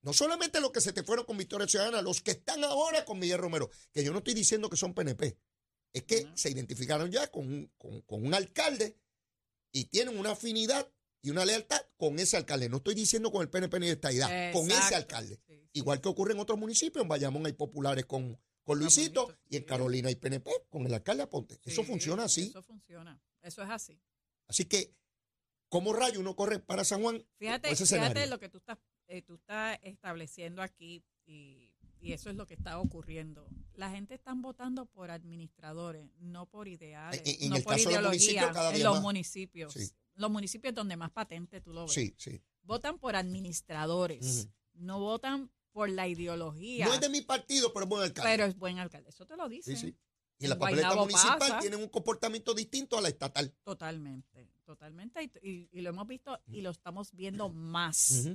No 0.03 0.13
solamente 0.13 0.61
los 0.61 0.71
que 0.71 0.81
se 0.81 0.93
te 0.93 1.03
fueron 1.03 1.27
con 1.27 1.37
Victoria 1.37 1.67
Ciudadana, 1.67 2.03
los 2.03 2.21
que 2.21 2.31
están 2.31 2.63
ahora 2.63 3.05
con 3.05 3.19
Miguel 3.19 3.39
Romero, 3.39 3.69
que 3.93 4.05
yo 4.05 4.13
no 4.13 4.19
estoy 4.19 4.35
diciendo 4.35 4.71
que 4.71 4.77
son 4.77 4.95
PNP, 4.95 5.37
es 5.99 6.05
que 6.05 6.27
se 6.35 6.51
identificaron 6.51 7.11
ya 7.11 7.27
con 7.31 7.47
un, 7.47 7.73
con- 7.79 8.01
con 8.03 8.27
un 8.27 8.35
alcalde 8.35 8.97
y 9.73 9.85
tienen 9.87 10.19
una 10.19 10.33
afinidad 10.33 10.91
y 11.23 11.31
una 11.31 11.45
lealtad 11.45 11.81
con 11.97 12.19
ese 12.19 12.37
alcalde. 12.37 12.69
No 12.69 12.77
estoy 12.79 12.95
diciendo 12.95 13.33
con 13.33 13.43
el 13.43 13.49
PNP 13.49 13.81
ni 13.81 13.87
de 13.87 13.93
esta 13.93 14.13
idea, 14.13 14.53
con 14.53 14.67
ese 14.67 14.75
Exacto. 14.77 14.97
alcalde. 14.97 15.37
Sí, 15.47 15.55
sí. 15.57 15.71
Igual 15.73 16.01
que 16.01 16.09
ocurre 16.09 16.33
en 16.35 16.41
otros 16.41 16.59
municipios, 16.59 17.03
en 17.03 17.09
Bayamón 17.09 17.47
hay 17.47 17.53
populares 17.55 18.05
con, 18.07 18.39
con 18.63 18.79
Luisito 18.79 19.37
y 19.49 19.57
en 19.57 19.63
sí. 19.63 19.67
Carolina 19.67 20.09
hay 20.09 20.17
PNP 20.17 20.51
con 20.69 20.87
el 20.87 20.95
alcalde 20.95 21.23
Aponte. 21.25 21.59
Eso 21.65 21.83
funciona 21.83 22.25
así. 22.25 22.49
Eso 22.49 22.63
funciona. 22.63 23.21
Eso 23.43 23.63
es 23.63 23.71
así. 23.71 23.99
Así 24.49 24.67
que, 24.67 24.95
¿cómo 25.69 25.93
rayo 25.93 26.21
uno 26.21 26.37
corre 26.37 26.59
para 26.61 26.85
San 26.85 27.03
Juan? 27.03 27.25
Fíjate, 27.39 27.75
fíjate 27.75 28.27
lo 28.27 28.39
que 28.39 28.49
tú 28.49 28.59
estás, 28.59 28.79
eh, 29.09 29.23
tú 29.23 29.35
estás 29.37 29.79
estableciendo 29.83 30.63
aquí 30.63 31.03
y, 31.25 31.66
y 32.01 32.13
eso 32.13 32.31
es 32.31 32.37
lo 32.37 32.47
que 32.47 32.55
está 32.55 32.79
ocurriendo. 32.79 33.49
La 33.75 33.91
gente 33.91 34.15
está 34.15 34.33
votando 34.35 34.87
por 34.87 35.11
administradores, 35.11 36.09
no 36.19 36.47
por 36.47 36.69
ideales, 36.69 37.23
En- 37.25 37.43
en 37.45 37.51
no 37.51 37.57
el 37.57 37.63
por 37.65 37.73
caso 37.75 37.91
ideología. 37.91 38.53
en 38.75 38.83
los 38.83 38.95
más. 38.95 39.03
municipios. 39.03 39.73
Sí. 39.73 39.91
Los 40.15 40.31
municipios 40.31 40.75
donde 40.75 40.97
más 40.97 41.11
patente 41.11 41.61
tú 41.61 41.73
lo 41.73 41.83
ves. 41.85 41.93
Sí, 41.93 42.15
sí. 42.17 42.41
Votan 42.63 42.99
por 42.99 43.17
administradores, 43.17 44.49
no 44.75 44.99
votan 45.01 45.51
por 45.73 45.91
la 45.91 46.09
ideología. 46.09 46.87
No 46.87 46.95
es 46.95 47.01
de 47.01 47.09
mi 47.11 47.21
partido, 47.21 47.73
pero 47.73 47.85
es 47.85 47.89
buen 47.91 48.03
alcalde. 48.03 48.31
pero 48.31 48.45
es 48.47 48.57
buen 48.57 48.79
alcalde. 48.79 49.11
Eso 49.11 49.27
te 49.27 49.37
lo. 49.37 49.49
Sí, 49.51 49.77
sí. 49.77 49.97
Y 50.39 50.47
la 50.49 50.59
papeleta 50.59 50.89
Guaynabo 50.89 51.07
municipal 51.07 51.39
pasa. 51.39 51.59
tienen 51.61 51.81
un 51.81 51.89
comportamiento 51.89 52.55
distinto 52.55 52.99
a 52.99 53.01
la 53.01 53.09
estatal. 53.09 53.55
Totalmente, 53.63 54.51
totalmente. 54.65 55.23
Y, 55.43 55.49
y- 55.51 55.69
y 55.73 55.81
lo 55.81 55.91
hemos 55.91 56.07
visto 56.07 56.39
y 56.47 56.61
lo 56.61 56.71
estamos 56.71 57.13
viendo 57.13 57.49
más. 57.51 58.27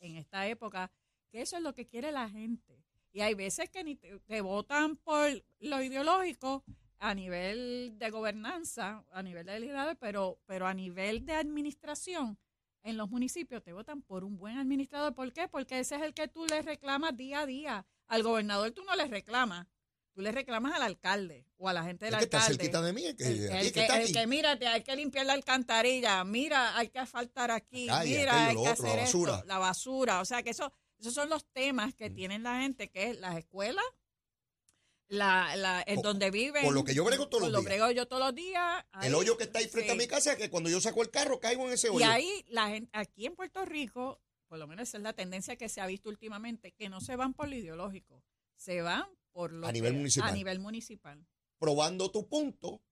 En 0.00 0.16
esta 0.16 0.46
época, 0.46 0.92
que 1.30 1.40
eso 1.42 1.56
es 1.56 1.62
lo 1.62 1.74
que 1.74 1.86
quiere 1.86 2.12
la 2.12 2.28
gente. 2.30 2.84
Y 3.12 3.20
hay 3.20 3.34
veces 3.34 3.70
que 3.70 3.82
ni 3.84 3.96
te, 3.96 4.18
te 4.20 4.40
votan 4.40 4.96
por 4.96 5.30
lo 5.60 5.82
ideológico 5.82 6.64
a 7.00 7.14
nivel 7.14 7.94
de 7.98 8.10
gobernanza, 8.10 9.04
a 9.12 9.22
nivel 9.22 9.46
de 9.46 9.60
legislador, 9.60 9.96
pero, 9.98 10.38
pero 10.46 10.66
a 10.66 10.74
nivel 10.74 11.24
de 11.24 11.34
administración, 11.34 12.38
en 12.82 12.96
los 12.96 13.08
municipios 13.10 13.62
te 13.62 13.72
votan 13.72 14.02
por 14.02 14.24
un 14.24 14.36
buen 14.36 14.58
administrador. 14.58 15.14
¿Por 15.14 15.32
qué? 15.32 15.48
Porque 15.48 15.78
ese 15.80 15.96
es 15.96 16.02
el 16.02 16.14
que 16.14 16.28
tú 16.28 16.46
le 16.46 16.62
reclamas 16.62 17.16
día 17.16 17.40
a 17.40 17.46
día. 17.46 17.86
Al 18.06 18.22
gobernador 18.22 18.70
tú 18.72 18.82
no 18.84 18.94
le 18.96 19.06
reclamas, 19.06 19.66
tú 20.14 20.22
le 20.22 20.32
reclamas 20.32 20.72
al 20.74 20.82
alcalde 20.82 21.44
o 21.56 21.68
a 21.68 21.72
la 21.72 21.82
gente 21.84 22.06
del 22.06 22.14
Es 22.14 22.18
que 22.20 22.24
está 22.24 22.38
alcalde. 22.38 22.56
cerquita 22.56 22.82
de 22.82 22.92
mí, 22.92 23.04
es 23.04 23.14
que, 23.16 23.24
El, 23.26 23.42
el 23.44 23.72
que 23.72 23.80
está 23.80 24.00
el 24.00 24.12
que, 24.12 24.26
mira, 24.26 24.58
te- 24.58 24.66
hay 24.66 24.82
que 24.82 24.96
limpiar 24.96 25.26
la 25.26 25.34
alcantarilla, 25.34 26.24
mira, 26.24 26.76
hay 26.76 26.88
que 26.88 26.98
asfaltar 26.98 27.50
aquí, 27.50 27.86
La 27.86 27.98
calle, 27.98 28.18
mira, 28.18 28.32
aquello, 28.32 28.48
hay 28.48 28.54
lo 28.54 28.62
que 28.64 28.68
otro, 28.70 28.84
la 28.84 28.90
hacer 28.90 29.04
esto, 29.04 29.18
basura. 29.20 29.44
la 29.46 29.58
basura. 29.58 30.20
O 30.20 30.24
sea, 30.24 30.42
que 30.42 30.50
eso, 30.50 30.72
esos 30.98 31.14
son 31.14 31.28
los 31.28 31.44
temas 31.52 31.94
que 31.94 32.10
Mm. 32.10 32.14
tienen 32.14 32.42
la 32.42 32.60
gente, 32.62 32.88
que 32.90 33.10
es 33.10 33.18
las 33.20 33.36
escuelas, 33.36 33.84
la, 35.08 35.56
la, 35.56 35.82
en 35.86 35.96
Con- 35.96 36.02
donde 36.04 36.30
viven. 36.30 36.64
con 36.64 36.74
lo 36.74 36.84
que 36.84 36.94
yo 36.94 37.04
brego 37.04 37.28
todos 37.28 37.44
los 37.44 37.52
lo 37.52 37.60
días. 37.60 37.64
brego 37.70 37.90
yo 37.92 38.06
todos 38.06 38.22
los 38.22 38.34
días. 38.34 38.84
El 39.02 39.14
hoyo 39.14 39.38
que 39.38 39.44
está 39.44 39.58
ahí 39.60 39.68
frente 39.68 39.92
a 39.92 39.94
mi 39.94 40.06
casa, 40.06 40.36
que 40.36 40.50
cuando 40.50 40.68
yo 40.68 40.80
saco 40.80 41.00
el 41.02 41.10
carro 41.10 41.40
caigo 41.40 41.66
en 41.66 41.72
ese 41.72 41.88
hoyo. 41.88 42.00
Y 42.00 42.02
ahí, 42.02 42.44
la 42.48 42.68
gente, 42.68 42.90
aquí 42.92 43.24
en 43.26 43.34
Puerto 43.34 43.64
Rico, 43.64 44.20
por 44.48 44.58
lo 44.58 44.66
menos 44.66 44.88
esa 44.88 44.98
es 44.98 45.02
la 45.02 45.14
tendencia 45.14 45.56
que 45.56 45.68
se 45.70 45.80
ha 45.80 45.86
visto 45.86 46.08
últimamente, 46.10 46.72
que 46.72 46.88
no 46.90 47.00
se 47.00 47.16
van 47.16 47.32
por 47.32 47.48
lo 47.48 47.54
ideológico, 47.56 48.22
se 48.56 48.82
van 48.82 49.06
por 49.32 49.52
lo 49.52 49.66
A 49.66 49.72
nivel 49.72 49.92
que- 49.92 49.98
municipal. 49.98 50.28
A 50.28 50.32
nivel 50.32 50.58
municipal. 50.58 51.26
Probando 51.58 52.10
tu 52.10 52.28
punto, 52.28 52.82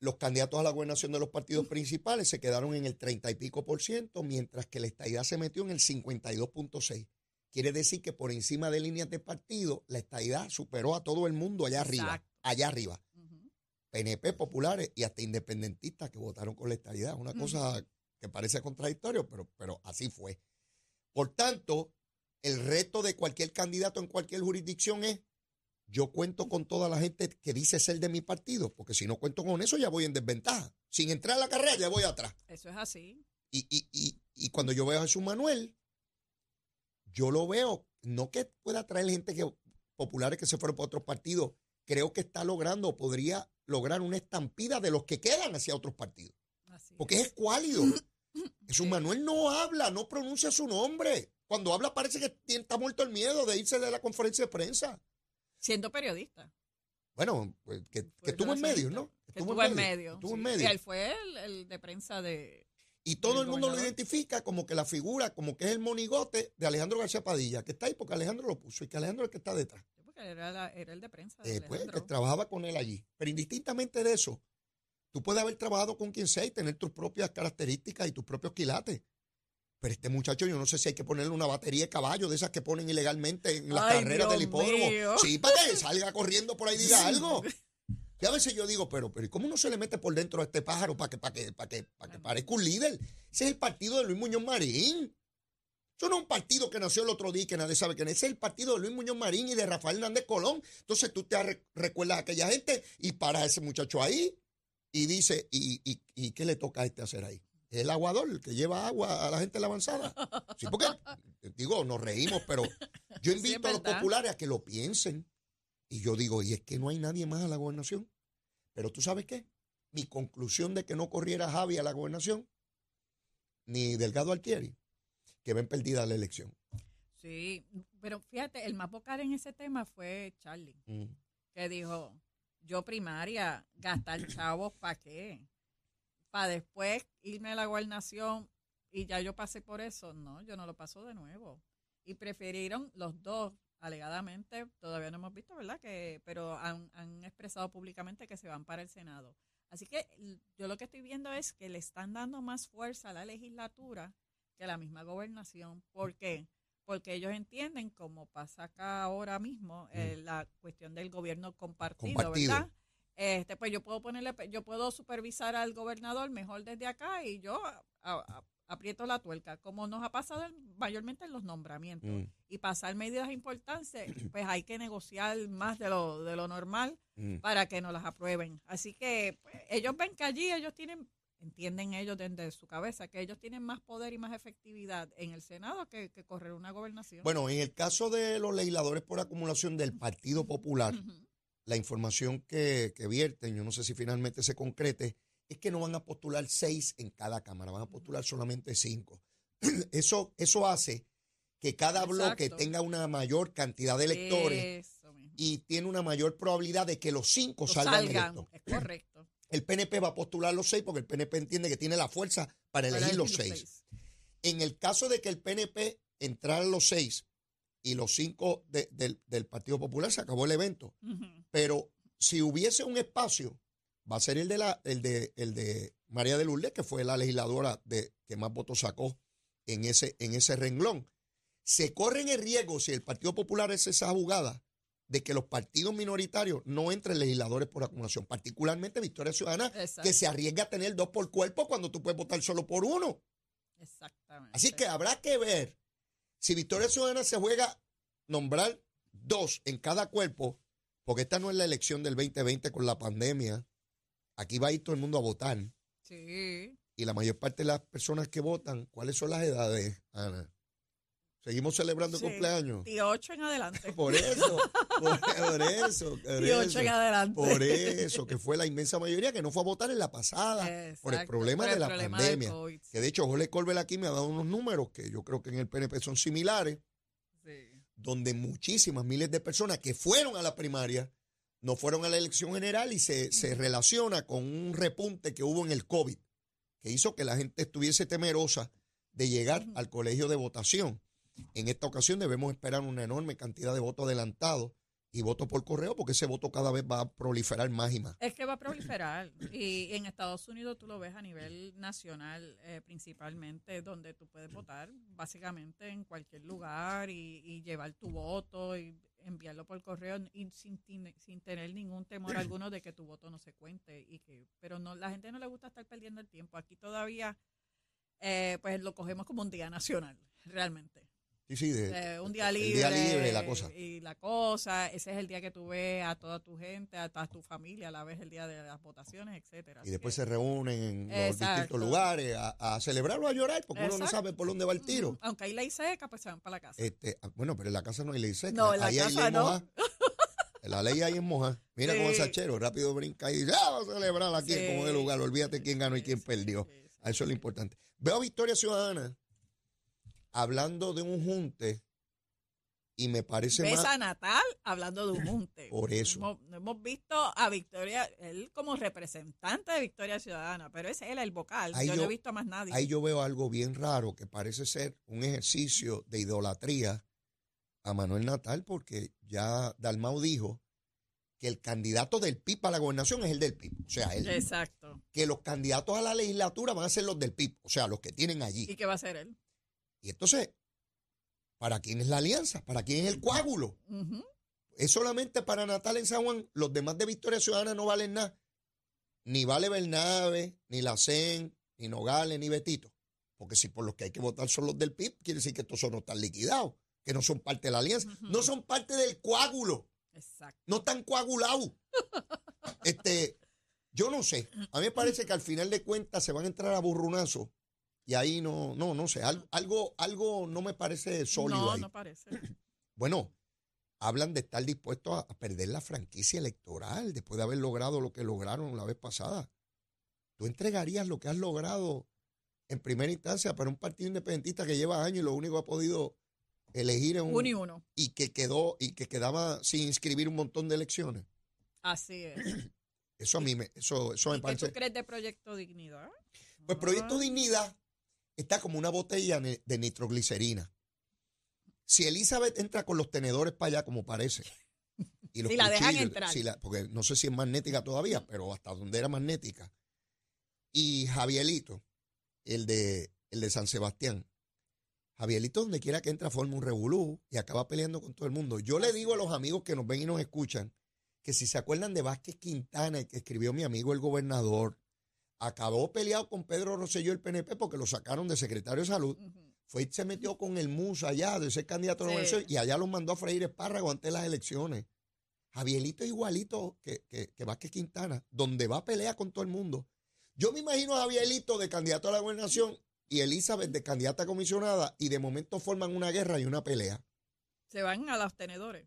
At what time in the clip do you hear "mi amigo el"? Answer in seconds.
463.52-463.98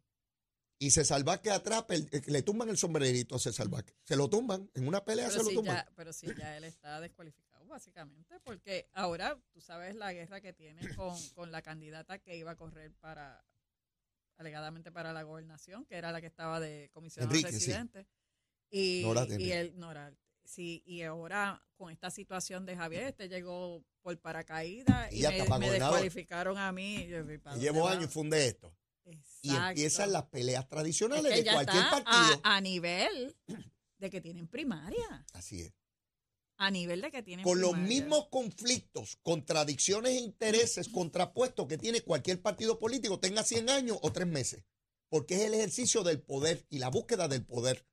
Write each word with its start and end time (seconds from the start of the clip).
Y 0.82 0.92
César 0.92 1.24
Vázquez 1.26 1.52
atrás, 1.52 1.84
pel- 1.86 2.08
eh, 2.12 2.22
le 2.28 2.42
tumban 2.42 2.70
el 2.70 2.78
sombrerito 2.78 3.36
a 3.36 3.39
César 3.39 3.68
Vázquez. 3.68 3.96
Se 4.04 4.15
lo 4.15 4.30
tumban, 4.30 4.70
en 4.74 4.88
una 4.88 5.04
pelea 5.04 5.28
Pero 5.28 5.38
se 5.39 5.44
lo 5.44 5.50
si, 5.50 5.56
tumban. 5.56 5.76
ya, 5.76 5.92
pero 5.96 6.13
si 6.13 6.28
ya 6.36 6.56
él 6.56 6.63
está 6.63 7.02
descualificado, 7.02 7.65
básicamente, 7.68 8.39
porque 8.46 8.88
ahora 8.94 9.38
tú 9.52 9.60
sabes 9.60 9.94
la 9.96 10.13
guerra 10.13 10.39
que 10.39 10.54
tiene 10.54 10.80
con, 10.96 11.15
con 11.36 11.52
la 11.52 11.62
candidata 11.62 12.20
que 12.20 12.38
iba 12.38 12.52
a 12.52 12.56
correr 12.56 12.94
para, 13.02 13.46
alegadamente 14.38 14.92
para 14.92 15.12
la 15.13 15.24
gobernación, 15.24 15.86
que 15.86 15.96
era 15.96 16.12
la 16.12 16.22
que 16.22 16.28
estaba 16.28 16.60
de 16.60 16.89
comisionado 16.94 17.30
Enrique, 17.36 17.50
sí. 17.52 17.56
residente. 17.72 18.08
Y, 18.72 19.02
Nora 19.04 19.26
y 19.28 19.32
Enrique. 19.34 19.60
él, 19.60 19.74
Nora, 19.80 20.13
sí, 20.46 20.82
y 20.86 21.02
ahora 21.04 21.62
con 21.76 21.92
esta 21.92 22.10
situación 22.10 22.65
de 22.65 22.76
Javier, 22.78 23.04
este 23.04 23.28
llegó 23.28 23.84
por 24.02 24.18
paracaídas 24.20 25.12
Y 25.12 25.26
y, 25.26 25.28
me, 25.28 25.58
me 25.60 25.72
descualificaron 25.72 26.58
a 26.58 26.72
mí. 26.72 27.06
Yo, 27.08 27.18
¿para 27.26 27.34
Y 27.34 27.42
dónde 27.42 27.60
llevo 27.60 27.88
años 27.88 28.06
y 28.06 28.08
funde 28.08 28.48
esto. 28.48 28.74
Y 29.41 29.56
empiezan 29.56 30.12
las 30.12 30.24
peleas 30.26 30.63
Es 30.63 30.69
tradicionales 30.69 31.32
que 31.34 31.43
de 31.43 31.52
cualquier 31.52 31.84
partido. 31.89 32.41
a, 32.43 32.56
a 32.58 32.62
nivel 32.62 33.36
de 33.98 34.10
que 34.10 34.22
tienen 34.22 34.48
primaria. 34.48 35.26
Así 35.34 35.62
es. 35.62 35.74
A 36.58 36.72
nivel 36.72 37.00
de 37.02 37.12
que 37.12 37.24
tienen 37.24 37.43
Con 37.45 37.62
los 37.62 37.78
mismos 37.78 38.28
conflictos, 38.30 39.17
contradicciones 39.22 40.12
e 40.13 40.19
intereses 40.19 40.89
contrapuestos 40.93 41.67
que 41.67 41.78
tiene 41.78 42.02
cualquier 42.02 42.41
partido 42.41 42.80
político, 42.80 43.19
tenga 43.19 43.43
100 43.43 43.69
años 43.69 43.98
o 44.02 44.12
3 44.12 44.28
meses. 44.28 44.65
Porque 45.08 45.36
es 45.36 45.41
el 45.41 45.54
ejercicio 45.54 46.04
del 46.04 46.22
poder 46.22 46.65
y 46.69 46.80
la 46.80 46.89
búsqueda 46.89 47.28
del 47.28 47.45
poder. 47.45 47.88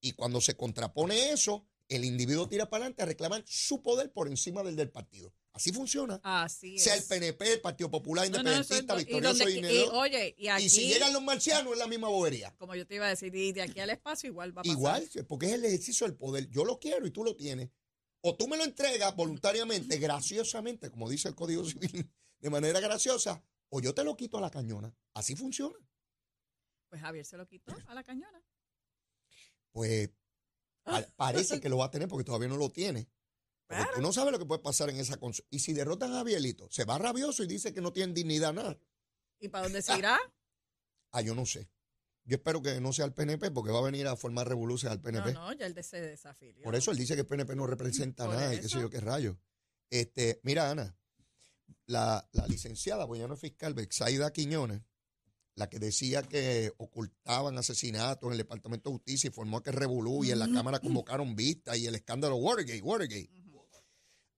Y 0.00 0.12
cuando 0.12 0.40
se 0.40 0.56
contrapone 0.56 1.30
eso, 1.30 1.66
el 1.88 2.04
individuo 2.04 2.48
tira 2.48 2.70
para 2.70 2.84
adelante 2.84 3.02
a 3.02 3.06
reclamar 3.06 3.44
su 3.46 3.82
poder 3.82 4.12
por 4.12 4.28
encima 4.28 4.62
del 4.62 4.76
del 4.76 4.90
partido. 4.90 5.34
Así 5.54 5.72
funciona. 5.72 6.20
Así 6.24 6.78
Sea 6.78 6.94
el 6.94 7.00
es. 7.00 7.06
PNP, 7.06 7.52
el 7.54 7.60
Partido 7.60 7.88
Popular, 7.88 8.28
No, 8.28 8.42
no, 8.42 8.50
es 8.50 8.56
Independentista, 8.70 8.94
do- 8.94 9.00
y 9.00 9.04
Victorioso 9.04 9.44
donde- 9.44 9.74
y 9.74 9.82
oye, 9.92 10.34
y 10.36 10.48
aquí, 10.48 10.64
Y 10.64 10.68
si 10.68 10.88
llegan 10.88 11.12
los 11.12 11.22
marcianos, 11.22 11.72
es 11.74 11.78
la 11.78 11.86
misma 11.86 12.08
bobería. 12.08 12.52
como 12.58 12.74
yo 12.74 12.84
te 12.86 12.96
iba 12.96 13.06
a 13.06 13.10
decir, 13.10 13.32
y 13.34 13.52
de 13.52 13.62
aquí 13.62 13.78
al 13.78 13.90
espacio 13.90 14.28
igual 14.28 14.50
va 14.50 14.62
a 14.62 14.64
pasar. 14.64 14.76
Igual, 14.76 15.08
porque 15.28 15.46
es 15.46 15.52
el 15.52 15.64
ejercicio 15.64 16.08
del 16.08 16.16
poder. 16.16 16.50
Yo 16.50 16.64
lo 16.64 16.80
quiero 16.80 17.06
y 17.06 17.10
tú 17.12 17.22
lo 17.22 17.36
tienes. 17.36 17.70
O 18.20 18.34
tú 18.36 18.48
me 18.48 18.56
lo 18.56 18.64
entregas 18.64 19.14
voluntariamente, 19.14 19.98
graciosamente, 19.98 20.90
como 20.90 21.08
dice 21.08 21.28
el 21.28 21.36
Código 21.36 21.64
Civil, 21.64 21.78
de 22.40 22.50
manera 22.50 22.80
graciosa, 22.80 23.40
o 23.68 23.80
yo 23.80 23.94
te 23.94 24.02
lo 24.02 24.16
quito 24.16 24.38
a 24.38 24.40
la 24.40 24.50
cañona. 24.50 24.92
Así 25.14 25.36
funciona. 25.36 25.76
Pues 26.88 27.00
Javier 27.00 27.24
se 27.24 27.36
lo 27.36 27.46
quitó 27.46 27.76
a 27.86 27.94
la 27.94 28.02
cañona. 28.02 28.42
Pues 29.70 30.10
pa- 30.82 31.06
parece 31.16 31.60
que 31.60 31.68
lo 31.68 31.76
va 31.78 31.86
a 31.86 31.90
tener 31.92 32.08
porque 32.08 32.24
todavía 32.24 32.48
no 32.48 32.56
lo 32.56 32.70
tiene. 32.70 33.08
Claro. 33.66 33.90
tú 33.94 34.00
no 34.02 34.12
sabes 34.12 34.30
lo 34.32 34.38
que 34.38 34.44
puede 34.46 34.60
pasar 34.62 34.90
en 34.90 34.96
esa 34.96 35.18
cons- 35.18 35.44
Y 35.50 35.58
si 35.60 35.72
derrotan 35.72 36.12
a 36.12 36.16
Javielito, 36.16 36.68
se 36.70 36.84
va 36.84 36.98
rabioso 36.98 37.42
y 37.42 37.46
dice 37.46 37.72
que 37.72 37.80
no 37.80 37.92
tienen 37.92 38.14
dignidad 38.14 38.52
nada. 38.52 38.78
¿Y 39.40 39.48
para 39.48 39.64
dónde 39.64 39.80
se 39.82 39.96
irá? 39.98 40.18
Ah, 41.12 41.20
yo 41.22 41.34
no 41.34 41.46
sé. 41.46 41.68
Yo 42.26 42.36
espero 42.36 42.62
que 42.62 42.80
no 42.80 42.92
sea 42.92 43.04
el 43.04 43.12
PNP 43.12 43.50
porque 43.50 43.70
va 43.72 43.80
a 43.80 43.82
venir 43.82 44.06
a 44.06 44.16
formar 44.16 44.48
revoluciones 44.48 44.96
al 44.96 45.02
PNP. 45.02 45.32
No, 45.34 45.46
no, 45.46 45.52
ya 45.52 45.66
él 45.66 45.84
se 45.84 46.00
desafilió. 46.00 46.62
Por 46.62 46.74
eso 46.74 46.90
él 46.90 46.96
dice 46.96 47.14
que 47.14 47.20
el 47.22 47.26
PNP 47.26 47.54
no 47.56 47.66
representa 47.66 48.26
nada 48.26 48.52
y 48.54 48.56
qué 48.56 48.62
sé 48.62 48.68
eso. 48.68 48.80
yo 48.80 48.90
qué 48.90 49.00
rayo. 49.00 49.38
Este, 49.90 50.40
mira, 50.42 50.70
Ana, 50.70 50.96
la, 51.86 52.26
la 52.32 52.46
licenciada, 52.46 53.06
pues 53.06 53.20
ya 53.20 53.28
no 53.28 53.34
es 53.34 53.40
fiscal, 53.40 53.74
Bexaida 53.74 54.32
Quiñones, 54.32 54.80
la 55.54 55.68
que 55.68 55.78
decía 55.78 56.22
que 56.22 56.72
ocultaban 56.78 57.56
asesinatos 57.58 58.26
en 58.26 58.32
el 58.32 58.38
Departamento 58.38 58.88
de 58.90 58.96
Justicia 58.96 59.28
y 59.28 59.32
formó 59.32 59.62
que 59.62 59.70
revolú 59.72 60.24
y 60.24 60.30
en 60.30 60.38
la 60.38 60.50
Cámara 60.50 60.78
convocaron 60.80 61.36
vistas 61.36 61.76
y 61.78 61.86
el 61.86 61.94
escándalo 61.94 62.36
Watergate, 62.36 62.80
Watergate. 62.82 63.30